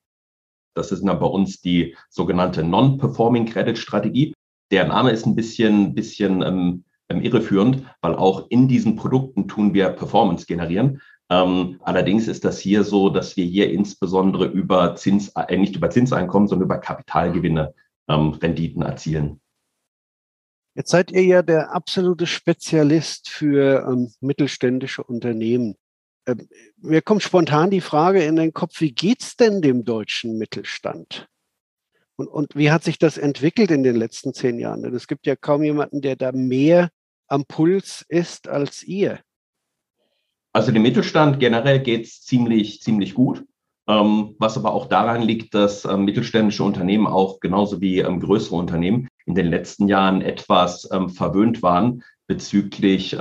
Das 0.76 0.92
ist 0.92 1.04
dann 1.06 1.20
bei 1.20 1.26
uns 1.26 1.62
die 1.62 1.96
sogenannte 2.10 2.64
Non-Performing 2.64 3.46
Credit 3.46 3.78
Strategie. 3.78 4.34
Der 4.72 4.88
Name 4.88 5.12
ist 5.12 5.26
ein 5.26 5.36
bisschen, 5.36 5.94
bisschen 5.94 6.42
ähm, 6.42 6.84
ähm, 7.10 7.22
irreführend, 7.22 7.84
weil 8.02 8.16
auch 8.16 8.50
in 8.50 8.68
diesen 8.68 8.96
Produkten 8.96 9.48
tun 9.48 9.74
wir 9.74 9.90
Performance 9.90 10.46
generieren. 10.46 11.02
Ähm, 11.30 11.80
allerdings 11.84 12.28
ist 12.28 12.44
das 12.44 12.60
hier 12.60 12.84
so, 12.84 13.10
dass 13.10 13.38
wir 13.38 13.46
hier 13.46 13.72
insbesondere 13.72 14.46
über 14.46 14.96
Zins, 14.96 15.30
äh, 15.36 15.58
nicht 15.58 15.76
über 15.76 15.90
Zinseinkommen, 15.90 16.48
sondern 16.48 16.68
über 16.68 16.78
Kapitalgewinne 16.80 17.74
ähm, 18.08 18.30
Renditen 18.34 18.82
erzielen. 18.82 19.42
Jetzt 20.76 20.90
seid 20.90 21.12
ihr 21.12 21.24
ja 21.24 21.42
der 21.44 21.74
absolute 21.74 22.26
Spezialist 22.26 23.30
für 23.30 23.88
ähm, 23.88 24.12
mittelständische 24.22 25.04
Unternehmen. 25.04 25.76
Ähm, 26.26 26.48
mir 26.78 27.02
kommt 27.02 27.22
spontan 27.22 27.70
die 27.70 27.82
Frage 27.82 28.24
in 28.24 28.36
den 28.36 28.54
Kopf, 28.54 28.82
wie 28.82 28.92
geht's 28.92 29.36
denn 29.36 29.62
dem 29.62 29.84
deutschen 29.84 30.38
Mittelstand? 30.38 31.28
Und, 32.16 32.28
und 32.28 32.56
wie 32.56 32.72
hat 32.72 32.84
sich 32.84 32.98
das 32.98 33.18
entwickelt 33.18 33.72
in 33.72 33.84
den 33.84 33.96
letzten 33.96 34.34
zehn 34.34 34.60
Jahren? 34.60 34.84
Denn 34.84 34.96
es 34.96 35.08
gibt 35.08 35.28
ja 35.28 35.36
kaum 35.36 35.64
jemanden, 35.64 36.02
der 36.02 36.16
da 36.16 36.32
mehr 36.32 36.90
am 37.28 37.46
Puls 37.46 38.06
ist 38.08 38.48
als 38.48 38.84
ihr. 38.84 39.20
Also 40.54 40.72
dem 40.72 40.84
Mittelstand 40.84 41.40
generell 41.40 41.82
geht's 41.82 42.22
ziemlich, 42.22 42.82
ziemlich 42.82 43.16
gut. 43.16 43.44
Ähm, 43.88 44.36
was 44.40 44.58
aber 44.58 44.74
auch 44.74 44.88
daran 44.88 45.22
liegt, 45.22 45.54
dass 45.54 45.84
ähm, 45.84 46.06
mittelständische 46.06 46.64
Unternehmen 46.64 47.06
auch 47.06 47.42
genauso 47.42 47.82
wie 47.82 48.00
ähm, 48.00 48.22
größere 48.22 48.56
Unternehmen 48.56 49.10
in 49.26 49.36
den 49.36 49.48
letzten 49.48 49.88
Jahren 49.88 50.22
etwas 50.22 50.90
verwöhnt 51.16 51.64
waren 51.64 52.04
bezüglich 52.28 53.16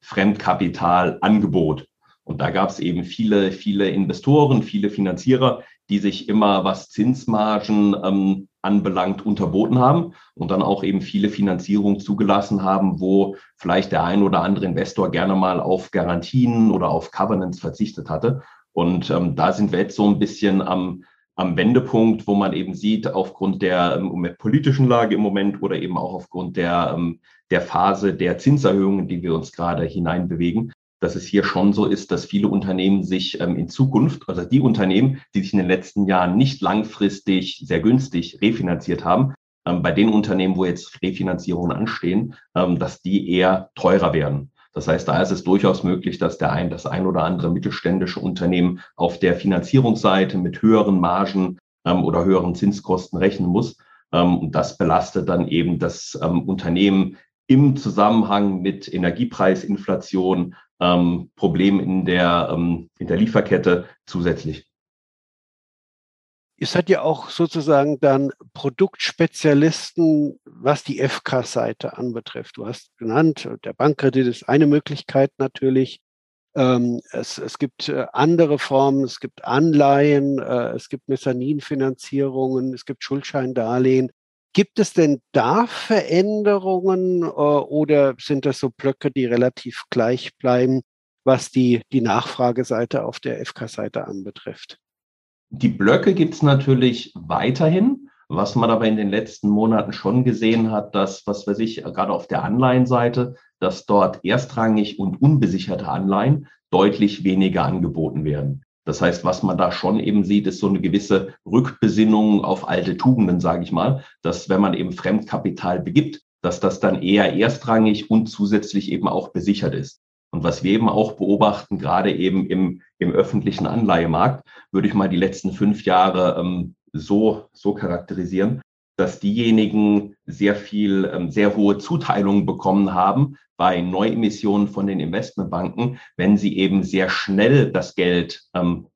Fremdkapitalangebot. 0.00 1.86
Und 2.24 2.42
da 2.42 2.50
gab 2.50 2.68
es 2.68 2.78
eben 2.78 3.04
viele, 3.04 3.52
viele 3.52 3.88
Investoren, 3.88 4.62
viele 4.62 4.90
Finanzierer, 4.90 5.62
die 5.88 5.98
sich 5.98 6.28
immer, 6.28 6.64
was 6.64 6.90
Zinsmargen 6.90 8.46
anbelangt, 8.60 9.24
unterboten 9.24 9.78
haben 9.78 10.12
und 10.34 10.50
dann 10.50 10.60
auch 10.60 10.84
eben 10.84 11.00
viele 11.00 11.30
Finanzierungen 11.30 12.00
zugelassen 12.00 12.62
haben, 12.62 13.00
wo 13.00 13.36
vielleicht 13.56 13.92
der 13.92 14.04
ein 14.04 14.22
oder 14.22 14.42
andere 14.42 14.66
Investor 14.66 15.10
gerne 15.10 15.36
mal 15.36 15.58
auf 15.58 15.90
Garantien 15.90 16.70
oder 16.70 16.90
auf 16.90 17.12
Covenants 17.12 17.60
verzichtet 17.60 18.10
hatte. 18.10 18.42
Und 18.76 19.08
ähm, 19.10 19.36
da 19.36 19.54
sind 19.54 19.72
wir 19.72 19.78
jetzt 19.78 19.96
so 19.96 20.06
ein 20.06 20.18
bisschen 20.18 20.60
am, 20.60 21.04
am 21.34 21.56
Wendepunkt, 21.56 22.26
wo 22.26 22.34
man 22.34 22.52
eben 22.52 22.74
sieht, 22.74 23.06
aufgrund 23.06 23.62
der 23.62 23.96
ähm, 23.96 24.28
politischen 24.38 24.86
Lage 24.86 25.14
im 25.14 25.22
Moment 25.22 25.62
oder 25.62 25.76
eben 25.76 25.96
auch 25.96 26.12
aufgrund 26.12 26.58
der, 26.58 26.92
ähm, 26.94 27.20
der 27.50 27.62
Phase 27.62 28.12
der 28.12 28.36
Zinserhöhungen, 28.36 29.08
die 29.08 29.22
wir 29.22 29.34
uns 29.34 29.52
gerade 29.52 29.86
hineinbewegen, 29.86 30.72
dass 31.00 31.16
es 31.16 31.24
hier 31.24 31.42
schon 31.42 31.72
so 31.72 31.86
ist, 31.86 32.10
dass 32.10 32.26
viele 32.26 32.48
Unternehmen 32.48 33.02
sich 33.02 33.40
ähm, 33.40 33.56
in 33.56 33.70
Zukunft, 33.70 34.28
also 34.28 34.44
die 34.44 34.60
Unternehmen, 34.60 35.22
die 35.34 35.40
sich 35.40 35.54
in 35.54 35.58
den 35.58 35.68
letzten 35.68 36.06
Jahren 36.06 36.36
nicht 36.36 36.60
langfristig 36.60 37.62
sehr 37.64 37.80
günstig 37.80 38.40
refinanziert 38.42 39.06
haben, 39.06 39.32
ähm, 39.64 39.80
bei 39.80 39.92
den 39.92 40.10
Unternehmen, 40.10 40.54
wo 40.56 40.66
jetzt 40.66 41.00
Refinanzierungen 41.02 41.74
anstehen, 41.74 42.34
ähm, 42.54 42.78
dass 42.78 43.00
die 43.00 43.30
eher 43.30 43.70
teurer 43.74 44.12
werden. 44.12 44.50
Das 44.76 44.88
heißt, 44.88 45.08
da 45.08 45.22
ist 45.22 45.30
es 45.30 45.42
durchaus 45.42 45.84
möglich, 45.84 46.18
dass 46.18 46.36
der 46.36 46.52
ein, 46.52 46.68
das 46.68 46.84
ein 46.84 47.06
oder 47.06 47.22
andere 47.22 47.50
mittelständische 47.50 48.20
Unternehmen 48.20 48.80
auf 48.94 49.18
der 49.18 49.34
Finanzierungsseite 49.34 50.36
mit 50.36 50.60
höheren 50.60 51.00
Margen 51.00 51.56
ähm, 51.86 52.04
oder 52.04 52.26
höheren 52.26 52.54
Zinskosten 52.54 53.18
rechnen 53.18 53.48
muss. 53.48 53.78
Ähm, 54.12 54.36
und 54.36 54.54
das 54.54 54.76
belastet 54.76 55.30
dann 55.30 55.48
eben 55.48 55.78
das 55.78 56.18
ähm, 56.22 56.42
Unternehmen 56.42 57.16
im 57.46 57.76
Zusammenhang 57.76 58.60
mit 58.60 58.92
Energiepreisinflation, 58.92 60.54
ähm, 60.78 61.30
Problemen 61.36 61.80
in 61.80 62.04
der, 62.04 62.50
ähm, 62.52 62.90
in 62.98 63.06
der 63.06 63.16
Lieferkette 63.16 63.86
zusätzlich. 64.04 64.65
Ihr 66.58 66.66
seid 66.66 66.88
ja 66.88 67.02
auch 67.02 67.28
sozusagen 67.28 68.00
dann 68.00 68.32
Produktspezialisten, 68.54 70.40
was 70.46 70.82
die 70.84 71.06
FK-Seite 71.06 71.98
anbetrifft. 71.98 72.56
Du 72.56 72.66
hast 72.66 72.96
genannt, 72.96 73.46
der 73.64 73.74
Bankkredit 73.74 74.26
ist 74.26 74.48
eine 74.48 74.66
Möglichkeit 74.66 75.32
natürlich. 75.36 76.00
Ähm, 76.54 77.02
es, 77.12 77.36
es 77.36 77.58
gibt 77.58 77.90
äh, 77.90 78.06
andere 78.14 78.58
Formen, 78.58 79.04
es 79.04 79.20
gibt 79.20 79.44
Anleihen, 79.44 80.38
äh, 80.38 80.70
es 80.70 80.88
gibt 80.88 81.06
Mezzaninfinanzierungen, 81.08 82.72
es 82.72 82.86
gibt 82.86 83.04
Schuldscheindarlehen. 83.04 84.10
Gibt 84.54 84.78
es 84.78 84.94
denn 84.94 85.20
da 85.32 85.66
Veränderungen 85.66 87.22
äh, 87.22 87.26
oder 87.26 88.14
sind 88.18 88.46
das 88.46 88.58
so 88.58 88.70
Blöcke, 88.70 89.10
die 89.10 89.26
relativ 89.26 89.84
gleich 89.90 90.34
bleiben, 90.38 90.80
was 91.24 91.50
die, 91.50 91.82
die 91.92 92.00
Nachfrageseite 92.00 93.04
auf 93.04 93.20
der 93.20 93.44
FK-Seite 93.44 94.06
anbetrifft? 94.06 94.78
Die 95.50 95.68
Blöcke 95.68 96.14
gibt 96.14 96.34
es 96.34 96.42
natürlich 96.42 97.12
weiterhin. 97.14 98.06
Was 98.28 98.56
man 98.56 98.70
aber 98.70 98.86
in 98.86 98.96
den 98.96 99.10
letzten 99.10 99.48
Monaten 99.48 99.92
schon 99.92 100.24
gesehen 100.24 100.72
hat, 100.72 100.96
dass, 100.96 101.24
was 101.26 101.46
weiß 101.46 101.60
ich, 101.60 101.76
gerade 101.84 102.12
auf 102.12 102.26
der 102.26 102.42
Anleihenseite, 102.42 103.36
dass 103.60 103.86
dort 103.86 104.24
erstrangig 104.24 104.98
und 104.98 105.22
unbesicherte 105.22 105.86
Anleihen 105.86 106.48
deutlich 106.70 107.22
weniger 107.22 107.64
angeboten 107.64 108.24
werden. 108.24 108.64
Das 108.84 109.00
heißt, 109.00 109.24
was 109.24 109.44
man 109.44 109.56
da 109.56 109.70
schon 109.70 110.00
eben 110.00 110.24
sieht, 110.24 110.48
ist 110.48 110.58
so 110.58 110.68
eine 110.68 110.80
gewisse 110.80 111.34
Rückbesinnung 111.44 112.44
auf 112.44 112.68
alte 112.68 112.96
Tugenden, 112.96 113.40
sage 113.40 113.62
ich 113.62 113.70
mal, 113.70 114.04
dass 114.22 114.48
wenn 114.48 114.60
man 114.60 114.74
eben 114.74 114.92
Fremdkapital 114.92 115.80
begibt, 115.80 116.22
dass 116.42 116.60
das 116.60 116.80
dann 116.80 117.02
eher 117.02 117.34
erstrangig 117.34 118.10
und 118.10 118.26
zusätzlich 118.26 118.90
eben 118.90 119.08
auch 119.08 119.28
besichert 119.28 119.74
ist. 119.74 120.00
Und 120.36 120.44
was 120.44 120.62
wir 120.62 120.72
eben 120.72 120.90
auch 120.90 121.12
beobachten, 121.12 121.78
gerade 121.78 122.14
eben 122.14 122.44
im, 122.44 122.82
im 122.98 123.12
öffentlichen 123.12 123.66
Anleihemarkt, 123.66 124.46
würde 124.70 124.86
ich 124.86 124.92
mal 124.92 125.08
die 125.08 125.16
letzten 125.16 125.52
fünf 125.52 125.86
Jahre 125.86 126.38
ähm, 126.38 126.74
so, 126.92 127.46
so 127.54 127.72
charakterisieren, 127.72 128.60
dass 128.98 129.18
diejenigen 129.18 130.14
sehr 130.26 130.54
viel, 130.54 131.10
ähm, 131.10 131.30
sehr 131.30 131.56
hohe 131.56 131.78
Zuteilungen 131.78 132.44
bekommen 132.44 132.92
haben 132.92 133.38
bei 133.56 133.80
Neuemissionen 133.80 134.68
von 134.68 134.86
den 134.86 135.00
Investmentbanken, 135.00 136.00
wenn 136.18 136.36
sie 136.36 136.58
eben 136.58 136.84
sehr 136.84 137.08
schnell 137.08 137.72
das 137.72 137.94
Geld 137.94 138.42
ähm, 138.52 138.88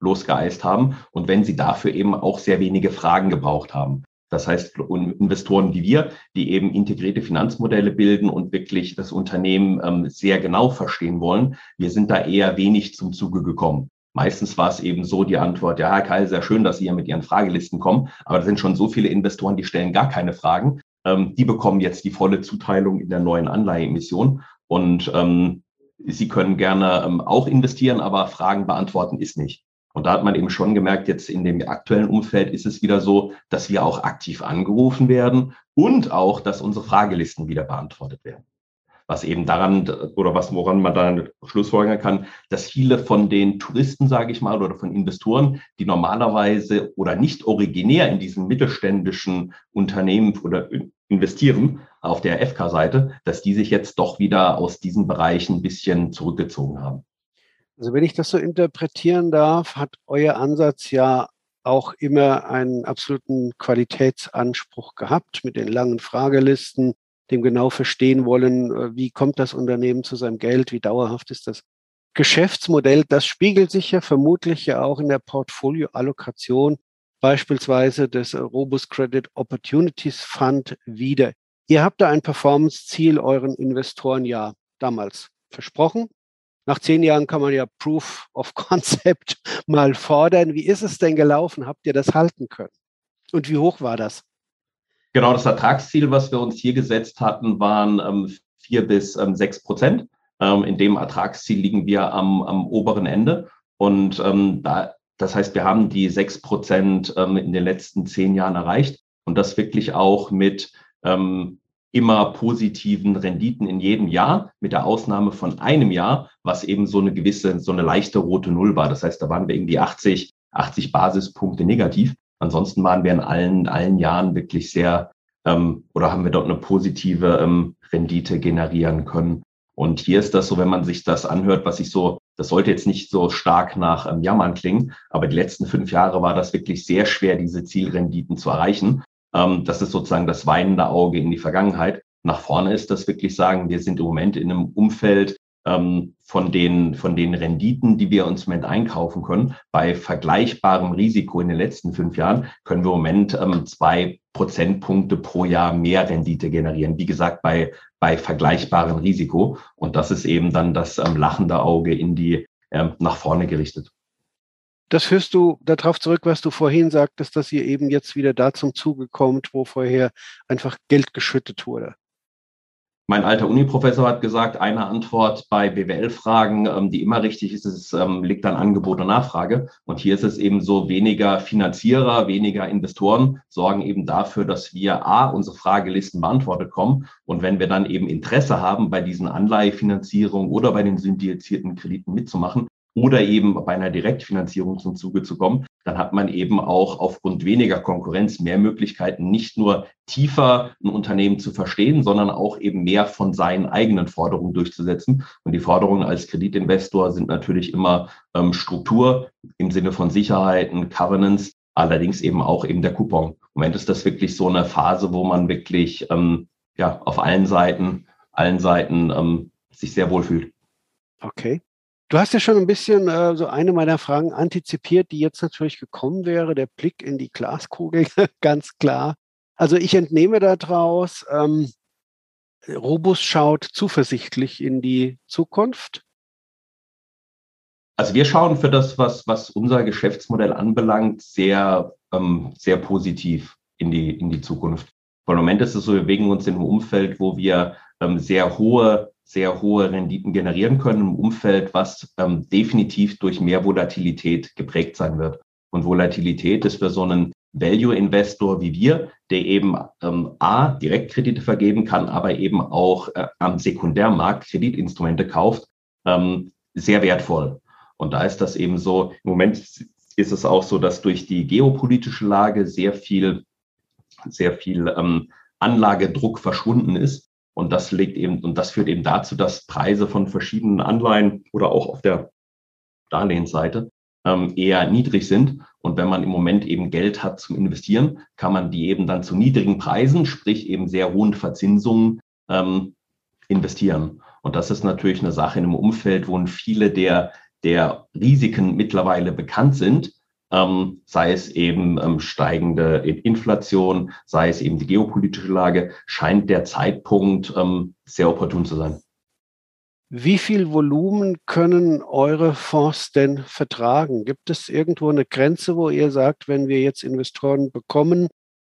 losgeeist 0.00 0.64
haben 0.64 0.96
und 1.12 1.28
wenn 1.28 1.44
sie 1.44 1.54
dafür 1.54 1.94
eben 1.94 2.12
auch 2.12 2.40
sehr 2.40 2.58
wenige 2.58 2.90
Fragen 2.90 3.30
gebraucht 3.30 3.72
haben. 3.72 4.02
Das 4.32 4.48
heißt, 4.48 4.78
Investoren 4.78 5.74
wie 5.74 5.82
wir, 5.82 6.10
die 6.34 6.52
eben 6.52 6.72
integrierte 6.72 7.20
Finanzmodelle 7.20 7.90
bilden 7.90 8.30
und 8.30 8.50
wirklich 8.50 8.96
das 8.96 9.12
Unternehmen 9.12 9.78
ähm, 9.84 10.08
sehr 10.08 10.40
genau 10.40 10.70
verstehen 10.70 11.20
wollen, 11.20 11.56
wir 11.76 11.90
sind 11.90 12.10
da 12.10 12.24
eher 12.24 12.56
wenig 12.56 12.94
zum 12.94 13.12
Zuge 13.12 13.42
gekommen. 13.42 13.90
Meistens 14.14 14.56
war 14.56 14.70
es 14.70 14.80
eben 14.80 15.04
so 15.04 15.24
die 15.24 15.36
Antwort, 15.36 15.78
ja, 15.78 15.90
Herr 15.90 16.00
Keil, 16.00 16.28
sehr 16.28 16.40
schön, 16.40 16.64
dass 16.64 16.78
Sie 16.78 16.84
hier 16.84 16.94
mit 16.94 17.08
Ihren 17.08 17.22
Fragelisten 17.22 17.78
kommen, 17.78 18.08
aber 18.24 18.38
da 18.38 18.44
sind 18.46 18.58
schon 18.58 18.74
so 18.74 18.88
viele 18.88 19.08
Investoren, 19.08 19.58
die 19.58 19.64
stellen 19.64 19.92
gar 19.92 20.08
keine 20.08 20.32
Fragen. 20.32 20.80
Ähm, 21.04 21.34
die 21.34 21.44
bekommen 21.44 21.80
jetzt 21.80 22.04
die 22.04 22.10
volle 22.10 22.40
Zuteilung 22.40 23.00
in 23.00 23.10
der 23.10 23.20
neuen 23.20 23.48
Anleiheemission 23.48 24.42
und 24.66 25.12
ähm, 25.14 25.62
Sie 26.04 26.26
können 26.26 26.56
gerne 26.56 27.20
auch 27.26 27.46
investieren, 27.46 28.00
aber 28.00 28.26
Fragen 28.26 28.66
beantworten 28.66 29.20
ist 29.20 29.36
nicht. 29.36 29.62
Und 29.92 30.06
da 30.06 30.12
hat 30.12 30.24
man 30.24 30.34
eben 30.34 30.50
schon 30.50 30.74
gemerkt, 30.74 31.08
jetzt 31.08 31.28
in 31.28 31.44
dem 31.44 31.66
aktuellen 31.68 32.08
Umfeld 32.08 32.52
ist 32.52 32.66
es 32.66 32.82
wieder 32.82 33.00
so, 33.00 33.32
dass 33.50 33.68
wir 33.68 33.84
auch 33.84 34.02
aktiv 34.02 34.42
angerufen 34.42 35.08
werden 35.08 35.54
und 35.74 36.10
auch, 36.10 36.40
dass 36.40 36.62
unsere 36.62 36.84
Fragelisten 36.84 37.48
wieder 37.48 37.64
beantwortet 37.64 38.24
werden. 38.24 38.44
Was 39.06 39.24
eben 39.24 39.44
daran 39.44 39.88
oder 40.16 40.34
was 40.34 40.54
woran 40.54 40.80
man 40.80 40.94
dann 40.94 41.28
schlussfolgern 41.44 41.98
kann, 41.98 42.26
dass 42.48 42.70
viele 42.70 42.98
von 42.98 43.28
den 43.28 43.58
Touristen, 43.58 44.08
sage 44.08 44.32
ich 44.32 44.40
mal, 44.40 44.62
oder 44.62 44.76
von 44.76 44.94
Investoren, 44.94 45.60
die 45.78 45.84
normalerweise 45.84 46.92
oder 46.96 47.16
nicht 47.16 47.44
originär 47.44 48.08
in 48.10 48.20
diesen 48.20 48.46
mittelständischen 48.46 49.52
Unternehmen 49.72 50.38
oder 50.38 50.70
investieren 51.08 51.80
auf 52.00 52.22
der 52.22 52.46
FK-Seite, 52.46 53.12
dass 53.24 53.42
die 53.42 53.54
sich 53.54 53.68
jetzt 53.70 53.98
doch 53.98 54.18
wieder 54.18 54.56
aus 54.56 54.80
diesen 54.80 55.06
Bereichen 55.06 55.56
ein 55.56 55.62
bisschen 55.62 56.12
zurückgezogen 56.12 56.80
haben. 56.80 57.04
Also 57.82 57.94
wenn 57.94 58.04
ich 58.04 58.14
das 58.14 58.30
so 58.30 58.38
interpretieren 58.38 59.32
darf, 59.32 59.74
hat 59.74 59.96
euer 60.06 60.36
Ansatz 60.36 60.92
ja 60.92 61.26
auch 61.64 61.94
immer 61.94 62.48
einen 62.48 62.84
absoluten 62.84 63.50
Qualitätsanspruch 63.58 64.94
gehabt 64.94 65.40
mit 65.42 65.56
den 65.56 65.66
langen 65.66 65.98
Fragelisten, 65.98 66.94
dem 67.32 67.42
genau 67.42 67.70
verstehen 67.70 68.24
wollen, 68.24 68.70
äh, 68.70 68.94
wie 68.94 69.10
kommt 69.10 69.40
das 69.40 69.52
Unternehmen 69.52 70.04
zu 70.04 70.14
seinem 70.14 70.38
Geld, 70.38 70.70
wie 70.70 70.78
dauerhaft 70.78 71.32
ist 71.32 71.48
das 71.48 71.64
Geschäftsmodell. 72.14 73.02
Das 73.08 73.26
spiegelt 73.26 73.72
sich 73.72 73.90
ja 73.90 74.00
vermutlich 74.00 74.64
ja 74.66 74.84
auch 74.84 75.00
in 75.00 75.08
der 75.08 75.18
Portfolioallokation 75.18 76.78
beispielsweise 77.20 78.08
des 78.08 78.32
Robust 78.36 78.90
Credit 78.90 79.28
Opportunities 79.34 80.20
Fund 80.20 80.78
wieder. 80.86 81.32
Ihr 81.66 81.82
habt 81.82 82.00
da 82.00 82.10
ein 82.10 82.22
Performance-Ziel 82.22 83.18
euren 83.18 83.56
Investoren 83.56 84.24
ja 84.24 84.52
damals 84.78 85.30
versprochen. 85.50 86.08
Nach 86.66 86.78
zehn 86.78 87.02
Jahren 87.02 87.26
kann 87.26 87.40
man 87.40 87.52
ja 87.52 87.66
Proof 87.78 88.28
of 88.34 88.54
Concept 88.54 89.40
mal 89.66 89.94
fordern. 89.94 90.54
Wie 90.54 90.66
ist 90.66 90.82
es 90.82 90.98
denn 90.98 91.16
gelaufen? 91.16 91.66
Habt 91.66 91.86
ihr 91.86 91.92
das 91.92 92.14
halten 92.14 92.48
können? 92.48 92.70
Und 93.32 93.48
wie 93.48 93.56
hoch 93.56 93.80
war 93.80 93.96
das? 93.96 94.22
Genau, 95.12 95.32
das 95.32 95.46
Ertragsziel, 95.46 96.10
was 96.10 96.30
wir 96.30 96.40
uns 96.40 96.56
hier 96.56 96.72
gesetzt 96.72 97.20
hatten, 97.20 97.60
waren 97.60 98.00
ähm, 98.00 98.32
vier 98.58 98.86
bis 98.86 99.16
ähm, 99.16 99.34
sechs 99.34 99.62
Prozent. 99.62 100.08
Ähm, 100.40 100.64
in 100.64 100.78
dem 100.78 100.96
Ertragsziel 100.96 101.58
liegen 101.58 101.86
wir 101.86 102.12
am, 102.12 102.42
am 102.42 102.66
oberen 102.66 103.06
Ende. 103.06 103.50
Und 103.76 104.20
ähm, 104.20 104.62
da, 104.62 104.94
das 105.18 105.34
heißt, 105.34 105.54
wir 105.54 105.64
haben 105.64 105.88
die 105.88 106.08
sechs 106.08 106.40
Prozent 106.40 107.12
ähm, 107.16 107.36
in 107.36 107.52
den 107.52 107.64
letzten 107.64 108.06
zehn 108.06 108.34
Jahren 108.34 108.54
erreicht. 108.54 109.00
Und 109.24 109.36
das 109.36 109.56
wirklich 109.56 109.92
auch 109.92 110.30
mit 110.30 110.72
ähm, 111.04 111.60
immer 111.92 112.32
positiven 112.32 113.16
Renditen 113.16 113.66
in 113.68 113.78
jedem 113.78 114.08
Jahr, 114.08 114.52
mit 114.60 114.72
der 114.72 114.84
Ausnahme 114.86 115.30
von 115.30 115.58
einem 115.58 115.90
Jahr, 115.90 116.30
was 116.42 116.64
eben 116.64 116.86
so 116.86 117.00
eine 117.00 117.12
gewisse, 117.12 117.60
so 117.60 117.70
eine 117.70 117.82
leichte 117.82 118.18
rote 118.18 118.50
Null 118.50 118.74
war. 118.74 118.88
Das 118.88 119.02
heißt, 119.02 119.20
da 119.20 119.28
waren 119.28 119.46
wir 119.46 119.54
irgendwie 119.54 119.78
80, 119.78 120.32
80 120.52 120.90
Basispunkte 120.90 121.64
negativ. 121.64 122.14
Ansonsten 122.38 122.82
waren 122.82 123.04
wir 123.04 123.12
in 123.12 123.20
allen, 123.20 123.68
allen 123.68 123.98
Jahren 123.98 124.34
wirklich 124.34 124.70
sehr, 124.70 125.12
ähm, 125.44 125.84
oder 125.94 126.10
haben 126.10 126.24
wir 126.24 126.32
dort 126.32 126.46
eine 126.46 126.56
positive 126.56 127.38
ähm, 127.40 127.76
Rendite 127.92 128.40
generieren 128.40 129.04
können. 129.04 129.42
Und 129.74 130.00
hier 130.00 130.18
ist 130.18 130.34
das 130.34 130.48
so, 130.48 130.58
wenn 130.58 130.68
man 130.68 130.84
sich 130.84 131.04
das 131.04 131.24
anhört, 131.24 131.64
was 131.64 131.80
ich 131.80 131.90
so, 131.90 132.18
das 132.36 132.48
sollte 132.48 132.70
jetzt 132.70 132.86
nicht 132.86 133.10
so 133.10 133.30
stark 133.30 133.76
nach 133.76 134.10
ähm, 134.10 134.22
Jammern 134.22 134.54
klingen, 134.54 134.92
aber 135.10 135.26
die 135.26 135.36
letzten 135.36 135.66
fünf 135.66 135.92
Jahre 135.92 136.22
war 136.22 136.34
das 136.34 136.52
wirklich 136.52 136.86
sehr 136.86 137.06
schwer, 137.06 137.36
diese 137.36 137.64
Zielrenditen 137.64 138.36
zu 138.36 138.50
erreichen. 138.50 139.02
Ähm, 139.34 139.64
das 139.64 139.82
ist 139.82 139.90
sozusagen 139.90 140.26
das 140.26 140.46
weinende 140.46 140.88
Auge 140.88 141.18
in 141.18 141.30
die 141.30 141.38
Vergangenheit. 141.38 142.02
Nach 142.22 142.40
vorne 142.40 142.72
ist 142.72 142.90
das 142.90 143.06
wirklich 143.08 143.34
sagen, 143.34 143.68
wir 143.68 143.80
sind 143.80 143.98
im 143.98 144.06
Moment 144.06 144.36
in 144.36 144.50
einem 144.50 144.66
Umfeld 144.66 145.36
ähm, 145.64 146.14
von, 146.22 146.52
den, 146.52 146.94
von 146.94 147.16
den 147.16 147.34
Renditen, 147.34 147.98
die 147.98 148.10
wir 148.10 148.26
uns 148.26 148.44
im 148.44 148.50
Moment 148.50 148.64
einkaufen 148.64 149.22
können. 149.22 149.54
Bei 149.70 149.94
vergleichbarem 149.94 150.92
Risiko 150.92 151.40
in 151.40 151.48
den 151.48 151.56
letzten 151.56 151.92
fünf 151.92 152.16
Jahren 152.16 152.46
können 152.64 152.84
wir 152.84 152.92
im 152.92 152.98
Moment 152.98 153.38
ähm, 153.40 153.66
zwei 153.66 154.20
Prozentpunkte 154.32 155.16
pro 155.16 155.44
Jahr 155.44 155.72
mehr 155.72 156.08
Rendite 156.08 156.50
generieren. 156.50 156.98
Wie 156.98 157.06
gesagt, 157.06 157.42
bei, 157.42 157.72
bei 158.00 158.16
vergleichbarem 158.16 158.98
Risiko. 158.98 159.58
Und 159.76 159.96
das 159.96 160.10
ist 160.10 160.24
eben 160.24 160.52
dann 160.52 160.74
das 160.74 160.98
ähm, 160.98 161.16
lachende 161.16 161.60
Auge 161.60 161.94
in 161.94 162.14
die 162.14 162.46
ähm, 162.70 162.92
nach 162.98 163.16
vorne 163.16 163.46
gerichtet. 163.46 163.90
Das 164.92 165.04
führst 165.04 165.32
du 165.32 165.58
darauf 165.62 165.98
zurück, 165.98 166.20
was 166.24 166.42
du 166.42 166.50
vorhin 166.50 166.90
sagtest, 166.90 167.34
dass 167.34 167.50
ihr 167.50 167.64
eben 167.64 167.88
jetzt 167.88 168.14
wieder 168.14 168.34
da 168.34 168.52
zum 168.52 168.74
Zuge 168.74 169.08
kommt, 169.08 169.54
wo 169.54 169.64
vorher 169.64 170.10
einfach 170.48 170.76
Geld 170.88 171.14
geschüttet 171.14 171.66
wurde. 171.66 171.94
Mein 173.06 173.24
alter 173.24 173.48
Uni-Professor 173.48 174.06
hat 174.06 174.20
gesagt, 174.20 174.58
eine 174.58 174.84
Antwort 174.84 175.46
bei 175.48 175.70
BWL-Fragen, 175.70 176.66
ähm, 176.66 176.90
die 176.90 177.00
immer 177.00 177.22
richtig 177.22 177.54
ist, 177.54 177.64
ist 177.64 177.94
ähm, 177.94 178.22
liegt 178.22 178.44
an 178.44 178.54
Angebot 178.54 179.00
und 179.00 179.06
Nachfrage. 179.06 179.70
Und 179.86 179.98
hier 179.98 180.14
ist 180.14 180.24
es 180.24 180.36
eben 180.36 180.60
so, 180.60 180.90
weniger 180.90 181.40
Finanzierer, 181.40 182.26
weniger 182.26 182.68
Investoren 182.68 183.40
sorgen 183.48 183.80
eben 183.80 184.04
dafür, 184.04 184.44
dass 184.44 184.74
wir 184.74 185.06
A, 185.06 185.30
unsere 185.30 185.56
Fragelisten 185.56 186.20
beantwortet 186.20 186.70
kommen. 186.70 187.08
Und 187.24 187.40
wenn 187.40 187.58
wir 187.58 187.66
dann 187.66 187.86
eben 187.86 188.08
Interesse 188.08 188.60
haben, 188.60 188.90
bei 188.90 189.00
diesen 189.00 189.26
Anleihefinanzierungen 189.26 190.50
oder 190.50 190.72
bei 190.72 190.82
den 190.82 190.98
syndizierten 190.98 191.76
Krediten 191.76 192.12
mitzumachen, 192.12 192.68
oder 192.94 193.22
eben 193.22 193.54
bei 193.64 193.74
einer 193.74 193.90
Direktfinanzierung 193.90 194.78
zum 194.78 194.96
Zuge 194.96 195.22
zu 195.22 195.38
kommen, 195.38 195.66
dann 195.84 195.98
hat 195.98 196.12
man 196.12 196.28
eben 196.28 196.60
auch 196.60 197.00
aufgrund 197.00 197.44
weniger 197.44 197.80
Konkurrenz 197.80 198.38
mehr 198.38 198.58
Möglichkeiten, 198.58 199.30
nicht 199.30 199.56
nur 199.56 199.86
tiefer 200.06 200.76
ein 200.82 200.90
Unternehmen 200.90 201.38
zu 201.38 201.52
verstehen, 201.52 202.02
sondern 202.02 202.30
auch 202.30 202.60
eben 202.60 202.84
mehr 202.84 203.06
von 203.06 203.32
seinen 203.32 203.66
eigenen 203.66 204.08
Forderungen 204.08 204.52
durchzusetzen. 204.52 205.24
Und 205.44 205.52
die 205.52 205.58
Forderungen 205.58 206.02
als 206.02 206.28
Kreditinvestor 206.28 207.12
sind 207.12 207.28
natürlich 207.28 207.72
immer 207.72 208.10
ähm, 208.34 208.52
Struktur 208.52 209.30
im 209.58 209.70
Sinne 209.70 209.92
von 209.92 210.10
Sicherheiten, 210.10 210.88
Covenants, 210.88 211.54
allerdings 211.74 212.20
eben 212.20 212.42
auch 212.42 212.64
eben 212.64 212.82
der 212.82 212.94
Coupon. 212.94 213.30
Im 213.30 213.36
Moment 213.54 213.74
ist 213.74 213.88
das 213.88 214.04
wirklich 214.04 214.36
so 214.36 214.48
eine 214.48 214.64
Phase, 214.64 215.12
wo 215.12 215.24
man 215.24 215.48
wirklich 215.48 216.10
ähm, 216.10 216.48
ja 216.76 217.00
auf 217.02 217.18
allen 217.18 217.46
Seiten, 217.46 218.06
allen 218.32 218.60
Seiten 218.60 219.10
ähm, 219.10 219.50
sich 219.70 219.94
sehr 219.94 220.10
wohl 220.10 220.22
fühlt. 220.22 220.52
Okay. 221.20 221.60
Du 222.12 222.18
hast 222.18 222.34
ja 222.34 222.40
schon 222.40 222.58
ein 222.58 222.66
bisschen 222.66 223.08
äh, 223.08 223.34
so 223.36 223.46
eine 223.46 223.72
meiner 223.72 223.96
Fragen 223.96 224.34
antizipiert, 224.34 225.12
die 225.12 225.18
jetzt 225.18 225.40
natürlich 225.40 225.80
gekommen 225.80 226.26
wäre, 226.26 226.54
der 226.54 226.66
Blick 226.66 227.02
in 227.02 227.16
die 227.16 227.30
Glaskugel, 227.30 228.06
ganz 228.42 228.76
klar. 228.76 229.14
Also 229.56 229.76
ich 229.76 229.94
entnehme 229.94 230.38
daraus, 230.38 231.24
ähm, 231.30 231.72
Robus 232.68 233.22
schaut 233.22 233.64
zuversichtlich 233.64 234.62
in 234.62 234.82
die 234.82 235.20
Zukunft. 235.26 236.04
Also 237.96 238.12
wir 238.12 238.26
schauen 238.26 238.58
für 238.58 238.68
das, 238.68 238.98
was, 238.98 239.26
was 239.26 239.48
unser 239.48 239.82
Geschäftsmodell 239.82 240.52
anbelangt, 240.52 241.22
sehr, 241.22 241.94
ähm, 242.12 242.52
sehr 242.58 242.76
positiv 242.76 243.56
in 243.78 243.90
die, 243.90 244.10
in 244.10 244.28
die 244.28 244.42
Zukunft. 244.42 244.92
Im 245.26 245.36
Moment 245.36 245.62
ist 245.62 245.74
es 245.74 245.86
so, 245.86 245.94
wir 245.94 246.02
bewegen 246.02 246.30
uns 246.30 246.46
in 246.46 246.56
einem 246.56 246.64
Umfeld, 246.64 247.18
wo 247.18 247.38
wir 247.38 247.78
ähm, 248.00 248.18
sehr 248.18 248.58
hohe, 248.58 249.11
sehr 249.24 249.62
hohe 249.62 249.90
Renditen 249.90 250.32
generieren 250.32 250.78
können, 250.78 251.00
im 251.00 251.14
Umfeld, 251.14 251.74
was 251.74 252.12
ähm, 252.18 252.48
definitiv 252.48 253.18
durch 253.18 253.40
mehr 253.40 253.64
Volatilität 253.64 254.54
geprägt 254.56 254.96
sein 254.96 255.18
wird. 255.18 255.40
Und 255.70 255.84
Volatilität 255.84 256.64
ist 256.64 256.76
für 256.76 256.90
so 256.90 257.02
einen 257.02 257.32
Value-Investor 257.52 258.60
wie 258.60 258.72
wir, 258.72 259.10
der 259.30 259.44
eben 259.44 259.76
ähm, 260.02 260.32
A, 260.38 260.68
Direktkredite 260.68 261.42
vergeben 261.42 261.84
kann, 261.84 262.08
aber 262.08 262.34
eben 262.34 262.60
auch 262.60 263.08
äh, 263.14 263.28
am 263.38 263.58
Sekundärmarkt 263.58 264.48
Kreditinstrumente 264.48 265.26
kauft, 265.26 265.66
ähm, 266.06 266.52
sehr 266.74 267.02
wertvoll. 267.02 267.60
Und 267.96 268.12
da 268.12 268.24
ist 268.24 268.38
das 268.38 268.56
eben 268.56 268.78
so, 268.78 269.12
im 269.22 269.30
Moment 269.30 269.58
ist 270.16 270.32
es 270.32 270.44
auch 270.44 270.62
so, 270.62 270.78
dass 270.78 271.02
durch 271.02 271.26
die 271.26 271.46
geopolitische 271.46 272.26
Lage 272.26 272.66
sehr 272.66 272.92
viel, 272.92 273.44
sehr 274.26 274.54
viel 274.54 274.92
ähm, 274.96 275.30
Anlagedruck 275.58 276.38
verschwunden 276.38 276.96
ist. 276.96 277.30
Und 277.54 277.72
das 277.72 277.92
legt 277.92 278.16
eben, 278.16 278.42
und 278.42 278.56
das 278.56 278.70
führt 278.70 278.88
eben 278.88 279.02
dazu, 279.02 279.36
dass 279.36 279.66
Preise 279.66 280.06
von 280.06 280.26
verschiedenen 280.26 280.80
Anleihen 280.80 281.44
oder 281.52 281.70
auch 281.70 281.88
auf 281.88 282.02
der 282.02 282.30
Darlehensseite 283.10 283.90
ähm, 284.24 284.52
eher 284.56 284.90
niedrig 284.90 285.28
sind. 285.28 285.60
Und 285.80 285.96
wenn 285.96 286.08
man 286.08 286.22
im 286.22 286.28
Moment 286.28 286.64
eben 286.64 286.90
Geld 286.90 287.22
hat 287.22 287.40
zum 287.40 287.56
Investieren, 287.56 288.20
kann 288.36 288.52
man 288.52 288.70
die 288.70 288.88
eben 288.88 289.06
dann 289.06 289.22
zu 289.22 289.36
niedrigen 289.36 289.78
Preisen, 289.78 290.26
sprich 290.26 290.68
eben 290.68 290.88
sehr 290.88 291.12
hohen 291.12 291.34
Verzinsungen, 291.34 292.20
ähm, 292.48 292.94
investieren. 293.48 294.22
Und 294.42 294.56
das 294.56 294.70
ist 294.70 294.84
natürlich 294.84 295.20
eine 295.20 295.32
Sache 295.32 295.58
in 295.58 295.66
einem 295.66 295.74
Umfeld, 295.74 296.28
wo 296.28 296.44
viele 296.46 296.90
der, 296.90 297.32
der 297.64 298.06
Risiken 298.14 298.76
mittlerweile 298.76 299.32
bekannt 299.32 299.76
sind, 299.76 300.12
ähm, 300.52 301.02
sei 301.06 301.32
es 301.32 301.48
eben 301.50 301.98
ähm, 302.00 302.20
steigende 302.20 302.98
Inflation, 302.98 304.12
sei 304.26 304.50
es 304.50 304.60
eben 304.60 304.78
die 304.78 304.86
geopolitische 304.86 305.52
Lage, 305.52 305.92
scheint 306.06 306.48
der 306.48 306.64
Zeitpunkt 306.64 307.52
ähm, 307.56 307.94
sehr 308.04 308.28
opportun 308.28 308.64
zu 308.64 308.76
sein. 308.76 309.02
Wie 310.14 310.36
viel 310.36 310.70
Volumen 310.70 311.38
können 311.46 312.02
eure 312.02 312.54
Fonds 312.54 313.12
denn 313.12 313.38
vertragen? 313.46 314.26
Gibt 314.26 314.50
es 314.50 314.68
irgendwo 314.68 315.08
eine 315.08 315.24
Grenze, 315.24 315.74
wo 315.74 315.88
ihr 315.88 316.10
sagt, 316.10 316.48
wenn 316.48 316.68
wir 316.68 316.82
jetzt 316.82 317.02
Investoren 317.02 317.72
bekommen, 317.72 318.28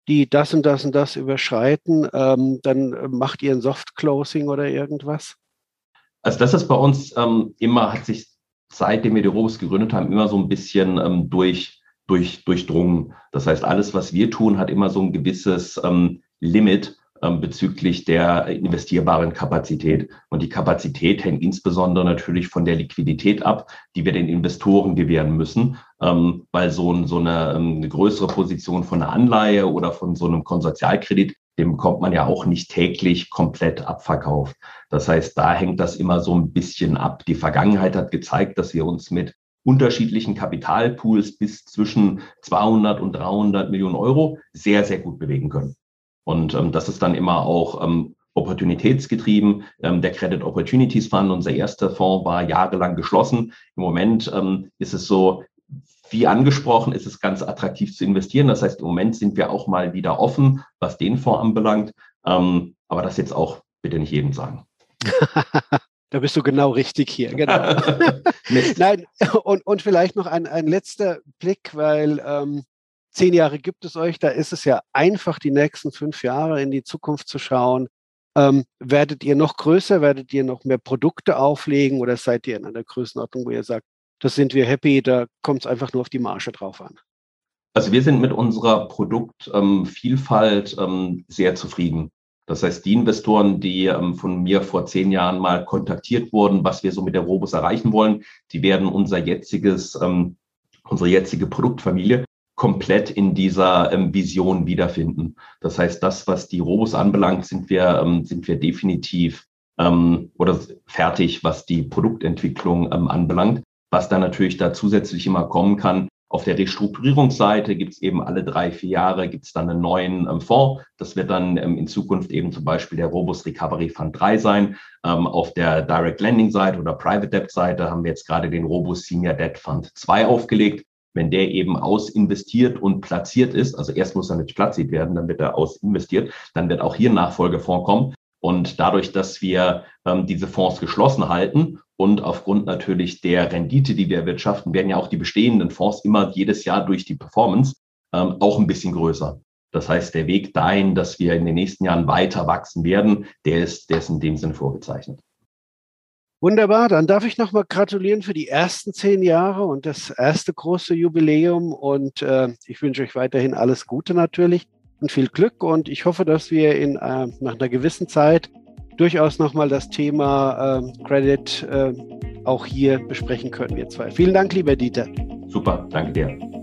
die 0.10 0.30
das 0.30 0.54
und 0.54 0.66
das 0.66 0.84
und 0.84 0.94
das 0.96 1.16
überschreiten, 1.16 2.10
ähm, 2.12 2.60
dann 2.62 3.12
macht 3.12 3.42
ihr 3.42 3.54
ein 3.54 3.62
Soft 3.62 3.96
Closing 3.96 4.50
oder 4.50 4.68
irgendwas? 4.68 5.36
Also 6.22 6.40
das 6.40 6.54
ist 6.54 6.68
bei 6.68 6.76
uns 6.76 7.16
ähm, 7.16 7.56
immer, 7.60 7.94
hat 7.94 8.06
sich 8.06 8.29
seitdem 8.72 9.16
wir 9.16 9.22
die 9.22 9.28
Robus 9.28 9.60
gegründet 9.60 9.94
haben, 9.94 10.12
immer 10.12 10.28
so 10.28 10.38
ein 10.38 10.50
bisschen 10.50 10.98
ähm, 10.98 11.30
durch, 11.30 11.82
durch, 12.08 12.46
durchdrungen. 12.46 13.14
Das 13.32 13.48
heißt, 13.48 13.64
alles, 13.64 13.94
was 13.94 14.14
wir 14.14 14.32
tun, 14.32 14.58
hat 14.58 14.70
immer 14.70 14.90
so 14.90 15.02
ein 15.02 15.12
gewisses 15.14 15.80
ähm, 15.84 16.22
Limit, 16.40 16.98
ähm, 17.22 17.42
bezüglich 17.42 18.06
der 18.06 18.48
investierbaren 18.48 19.34
Kapazität. 19.34 20.10
Und 20.30 20.42
die 20.42 20.50
Kapazität 20.50 21.24
hängt 21.24 21.42
insbesondere 21.42 22.06
natürlich 22.06 22.48
von 22.48 22.64
der 22.64 22.76
Liquidität 22.76 23.44
ab, 23.46 23.70
die 23.96 24.06
wir 24.06 24.14
den 24.14 24.30
Investoren 24.30 24.96
gewähren 24.96 25.36
müssen, 25.36 25.78
ähm, 26.02 26.48
weil 26.52 26.72
so, 26.72 26.94
ein, 26.94 27.08
so 27.08 27.18
eine, 27.18 27.54
ähm, 27.56 27.78
eine 27.78 27.90
größere 27.90 28.28
Position 28.28 28.84
von 28.84 29.02
einer 29.02 29.12
Anleihe 29.12 29.68
oder 29.68 29.92
von 29.92 30.16
so 30.16 30.28
einem 30.28 30.44
Konsortialkredit, 30.44 31.36
den 31.60 31.74
bekommt 31.74 32.00
man 32.00 32.14
ja 32.14 32.26
auch 32.26 32.46
nicht 32.46 32.72
täglich 32.72 33.30
komplett 33.30 33.86
abverkauft. 33.86 34.56
Das 34.90 35.10
heißt, 35.10 35.38
da 35.38 35.54
hängt 35.54 35.80
das 35.80 35.98
immer 35.98 36.22
so 36.22 36.34
ein 36.34 36.54
bisschen 36.54 36.96
ab. 36.96 37.26
Die 37.26 37.36
Vergangenheit 37.36 37.98
hat 37.98 38.12
gezeigt, 38.12 38.58
dass 38.58 38.74
wir 38.74 38.86
uns 38.86 39.12
mit 39.12 39.36
unterschiedlichen 39.66 40.36
Kapitalpools 40.36 41.38
bis 41.38 41.66
zwischen 41.66 42.22
200 42.44 43.02
und 43.02 43.12
300 43.12 43.70
Millionen 43.72 43.96
Euro 43.96 44.38
sehr, 44.54 44.86
sehr 44.86 45.00
gut 45.00 45.20
bewegen 45.20 45.50
können. 45.50 45.76
Und 46.24 46.54
ähm, 46.54 46.72
das 46.72 46.88
ist 46.88 47.02
dann 47.02 47.14
immer 47.14 47.46
auch 47.46 47.84
ähm, 47.84 48.16
opportunitätsgetrieben. 48.36 49.66
Ähm, 49.84 50.02
der 50.02 50.14
Credit 50.14 50.44
Opportunities 50.44 51.08
Fund, 51.08 51.30
unser 51.30 51.52
erster 51.52 51.90
Fonds, 51.90 52.26
war 52.26 52.48
jahrelang 52.48 52.96
geschlossen. 52.96 53.52
Im 53.76 53.84
Moment 53.84 54.32
ähm, 54.34 54.72
ist 54.80 54.94
es 54.94 55.08
so, 55.08 55.44
wie 56.10 56.28
angesprochen, 56.28 56.94
ist 56.94 57.06
es 57.06 57.20
ganz 57.20 57.42
attraktiv 57.42 57.96
zu 57.96 58.04
investieren. 58.04 58.48
Das 58.48 58.62
heißt, 58.62 58.80
im 58.80 58.88
Moment 58.88 59.16
sind 59.16 59.38
wir 59.38 59.52
auch 59.52 59.68
mal 59.68 59.94
wieder 59.94 60.20
offen, 60.20 60.64
was 60.80 60.98
den 60.98 61.18
Fonds 61.18 61.42
anbelangt. 61.42 61.94
Ähm, 62.26 62.76
aber 62.88 63.02
das 63.02 63.18
jetzt 63.18 63.34
auch 63.34 63.62
bitte 63.82 64.00
nicht 64.00 64.12
jedem 64.12 64.34
sagen. 64.34 64.66
Da 66.12 66.20
bist 66.20 66.36
du 66.36 66.42
genau 66.42 66.72
richtig 66.72 67.12
hier, 67.12 67.36
genau. 67.36 67.76
Nein, 68.78 69.06
und, 69.44 69.64
und 69.64 69.82
vielleicht 69.84 70.16
noch 70.16 70.26
ein, 70.26 70.48
ein 70.48 70.66
letzter 70.66 71.20
Blick, 71.38 71.76
weil 71.76 72.20
ähm, 72.26 72.64
zehn 73.12 73.32
Jahre 73.34 73.60
gibt 73.60 73.86
es 73.86 73.96
euch, 73.96 74.18
da 74.18 74.30
ist 74.30 74.52
es 74.52 74.66
ja 74.66 74.82
einfach, 74.92 75.38
die 75.38 75.52
nächsten 75.52 75.92
fünf 75.92 76.24
Jahre 76.24 76.64
in 76.64 76.72
die 76.72 76.84
Zukunft 76.84 77.28
zu 77.28 77.38
schauen. 77.38 77.90
Ähm, 78.36 78.66
werdet 78.80 79.24
ihr 79.24 79.36
noch 79.36 79.58
größer, 79.58 80.02
werdet 80.02 80.34
ihr 80.34 80.44
noch 80.44 80.64
mehr 80.64 80.80
Produkte 80.80 81.38
auflegen 81.38 82.00
oder 82.00 82.18
seid 82.18 82.48
ihr 82.48 82.58
in 82.58 82.66
einer 82.66 82.84
Größenordnung, 82.84 83.46
wo 83.46 83.52
ihr 83.52 83.64
sagt, 83.64 83.86
das 84.20 84.36
sind 84.36 84.54
wir 84.54 84.66
happy, 84.66 85.02
da 85.02 85.26
kommt 85.42 85.62
es 85.62 85.68
einfach 85.68 85.94
nur 85.94 86.02
auf 86.02 86.10
die 86.10 86.20
Marge 86.20 86.52
drauf 86.52 86.82
an? 86.82 87.00
Also 87.74 87.92
wir 87.92 88.02
sind 88.02 88.20
mit 88.20 88.32
unserer 88.32 88.88
Produktvielfalt 88.88 90.76
ähm, 90.80 90.84
ähm, 90.84 91.26
sehr 91.28 91.56
zufrieden. 91.56 92.12
Das 92.48 92.64
heißt, 92.64 92.84
die 92.84 92.94
Investoren, 92.94 93.60
die 93.60 93.86
ähm, 93.86 94.16
von 94.16 94.42
mir 94.42 94.64
vor 94.64 94.88
zehn 94.88 95.12
Jahren 95.12 95.40
mal 95.40 95.66
kontaktiert 95.66 96.34
wurden, 96.34 96.64
was 96.64 96.84
wir 96.84 96.92
so 96.92 97.04
mit 97.04 97.14
der 97.14 97.22
Robus 97.22 97.54
erreichen 97.54 97.94
wollen, 97.94 98.24
die 98.52 98.64
werden 98.64 98.88
unser 98.88 99.20
jetziges, 99.20 99.96
unsere 99.96 101.10
jetzige 101.10 101.46
Produktfamilie 101.46 102.26
komplett 102.56 103.12
in 103.12 103.36
dieser 103.36 103.92
Vision 104.14 104.66
wiederfinden. 104.66 105.36
Das 105.62 105.78
heißt, 105.78 106.02
das, 106.02 106.28
was 106.28 106.48
die 106.48 106.60
Robos 106.60 106.96
anbelangt, 106.96 107.46
sind 107.46 107.70
wir, 107.70 108.22
sind 108.24 108.48
wir 108.48 108.60
definitiv 108.60 109.46
oder 109.78 110.60
fertig, 110.88 111.44
was 111.44 111.66
die 111.66 111.84
Produktentwicklung 111.84 112.92
anbelangt. 112.92 113.62
Was 113.92 114.10
dann 114.10 114.22
natürlich 114.22 114.58
da 114.58 114.74
zusätzlich 114.74 115.26
immer 115.26 115.46
kommen 115.46 115.78
kann, 115.78 116.10
auf 116.32 116.44
der 116.44 116.60
Restrukturierungsseite 116.60 117.76
gibt 117.76 117.94
es 117.94 118.02
eben 118.04 118.22
alle 118.22 118.44
drei, 118.44 118.72
vier 118.72 118.90
Jahre 118.92 119.30
gibt 119.30 119.46
es 119.46 119.52
dann 119.52 119.68
einen 119.68 119.82
neuen 119.82 120.28
ähm, 120.30 120.42
Fonds. 120.42 120.84
Das 120.98 121.16
wird 121.16 121.32
dann 121.32 121.58
ähm, 121.58 121.76
in 121.76 121.88
Zukunft 121.88 122.30
eben 122.30 122.52
zum 122.52 122.64
Beispiel 122.64 122.98
der 122.98 123.08
Robust 123.08 123.48
Recovery 123.48 123.90
Fund 123.90 124.20
3 124.20 124.38
sein. 124.38 124.78
Ähm, 125.04 125.26
auf 125.26 125.56
der 125.56 125.82
Direct 125.82 126.22
Lending 126.22 126.52
Seite 126.52 126.80
oder 126.80 126.94
Private 126.94 127.30
Debt 127.30 127.50
Seite 127.50 127.90
haben 127.90 128.04
wir 128.04 128.12
jetzt 128.12 128.28
gerade 128.28 128.52
den 128.52 128.66
Robust 128.66 129.08
Senior 129.08 129.34
Debt 129.34 129.58
Fund 129.58 129.92
2 129.96 130.28
aufgelegt 130.28 130.86
wenn 131.16 131.32
der 131.32 131.50
eben 131.50 131.76
ausinvestiert 131.76 132.80
und 132.82 133.02
platziert 133.02 133.54
ist, 133.54 133.76
also 133.76 133.92
erst 133.92 134.16
muss 134.16 134.30
er 134.30 134.38
nicht 134.38 134.56
platziert 134.56 134.92
werden, 134.92 135.16
dann 135.16 135.28
wird 135.28 135.42
er 135.42 135.58
ausinvestiert, 135.58 136.32
dann 136.54 136.70
wird 136.70 136.82
auch 136.82 136.96
hier 136.96 137.10
ein 137.10 137.16
Nachfolgefonds 137.16 137.86
kommen. 137.86 138.14
Und 138.42 138.80
dadurch, 138.80 139.12
dass 139.12 139.42
wir 139.42 139.84
ähm, 140.06 140.26
diese 140.26 140.48
Fonds 140.48 140.80
geschlossen 140.80 141.28
halten 141.28 141.80
und 141.98 142.22
aufgrund 142.22 142.66
natürlich 142.66 143.22
der 143.22 143.52
Rendite, 143.52 143.96
die 143.96 144.10
wir 144.10 144.20
erwirtschaften, 144.20 144.74
werden 144.74 144.90
ja 144.90 144.98
auch 144.98 145.08
die 145.08 145.18
bestehenden 145.18 145.72
Fonds 145.72 146.06
immer 146.06 146.32
jedes 146.32 146.64
Jahr 146.64 146.86
durch 146.86 147.04
die 147.06 147.16
Performance 147.16 147.76
ähm, 148.14 148.38
auch 148.40 148.58
ein 148.60 148.68
bisschen 148.68 148.94
größer. 148.94 149.42
Das 149.72 149.90
heißt, 149.90 150.16
der 150.16 150.26
Weg 150.26 150.54
dahin, 150.54 150.96
dass 150.96 151.20
wir 151.20 151.34
in 151.34 151.46
den 151.46 151.56
nächsten 151.56 151.86
Jahren 151.86 152.08
weiter 152.08 152.48
wachsen 152.48 152.84
werden, 152.84 153.28
der 153.46 153.64
ist, 153.64 153.90
der 153.90 154.00
ist 154.00 154.10
in 154.10 154.20
dem 154.20 154.38
Sinne 154.38 154.54
vorgezeichnet. 154.54 155.20
Wunderbar, 156.42 156.88
dann 156.88 157.06
darf 157.06 157.26
ich 157.26 157.38
nochmal 157.38 157.66
gratulieren 157.68 158.22
für 158.22 158.34
die 158.34 158.48
ersten 158.48 158.94
zehn 158.94 159.22
Jahre 159.22 159.66
und 159.66 159.86
das 159.86 160.10
erste 160.10 160.54
große 160.54 160.96
Jubiläum. 160.96 161.74
Und 161.74 162.22
äh, 162.22 162.54
ich 162.66 162.82
wünsche 162.82 163.04
euch 163.04 163.14
weiterhin 163.14 163.54
alles 163.54 163.86
Gute 163.86 164.14
natürlich 164.14 164.66
viel 165.08 165.28
Glück. 165.28 165.64
Und 165.64 165.88
ich 165.88 166.06
hoffe, 166.06 166.26
dass 166.26 166.52
wir 166.52 166.76
in, 166.76 166.96
äh, 166.98 167.28
nach 167.40 167.56
einer 167.56 167.70
gewissen 167.70 168.08
Zeit 168.08 168.50
durchaus 168.98 169.40
nochmal 169.40 169.70
das 169.70 169.90
Thema 169.90 170.82
äh, 170.82 171.04
Credit 171.04 171.68
äh, 171.72 171.94
auch 172.44 172.66
hier 172.66 173.00
besprechen 173.00 173.52
können, 173.52 173.78
wir 173.78 173.88
zwei. 173.88 174.12
Vielen 174.12 174.34
Dank, 174.34 174.54
lieber 174.54 174.76
Dieter. 174.76 175.08
Super, 175.48 175.88
danke 175.90 176.12
dir. 176.12 176.59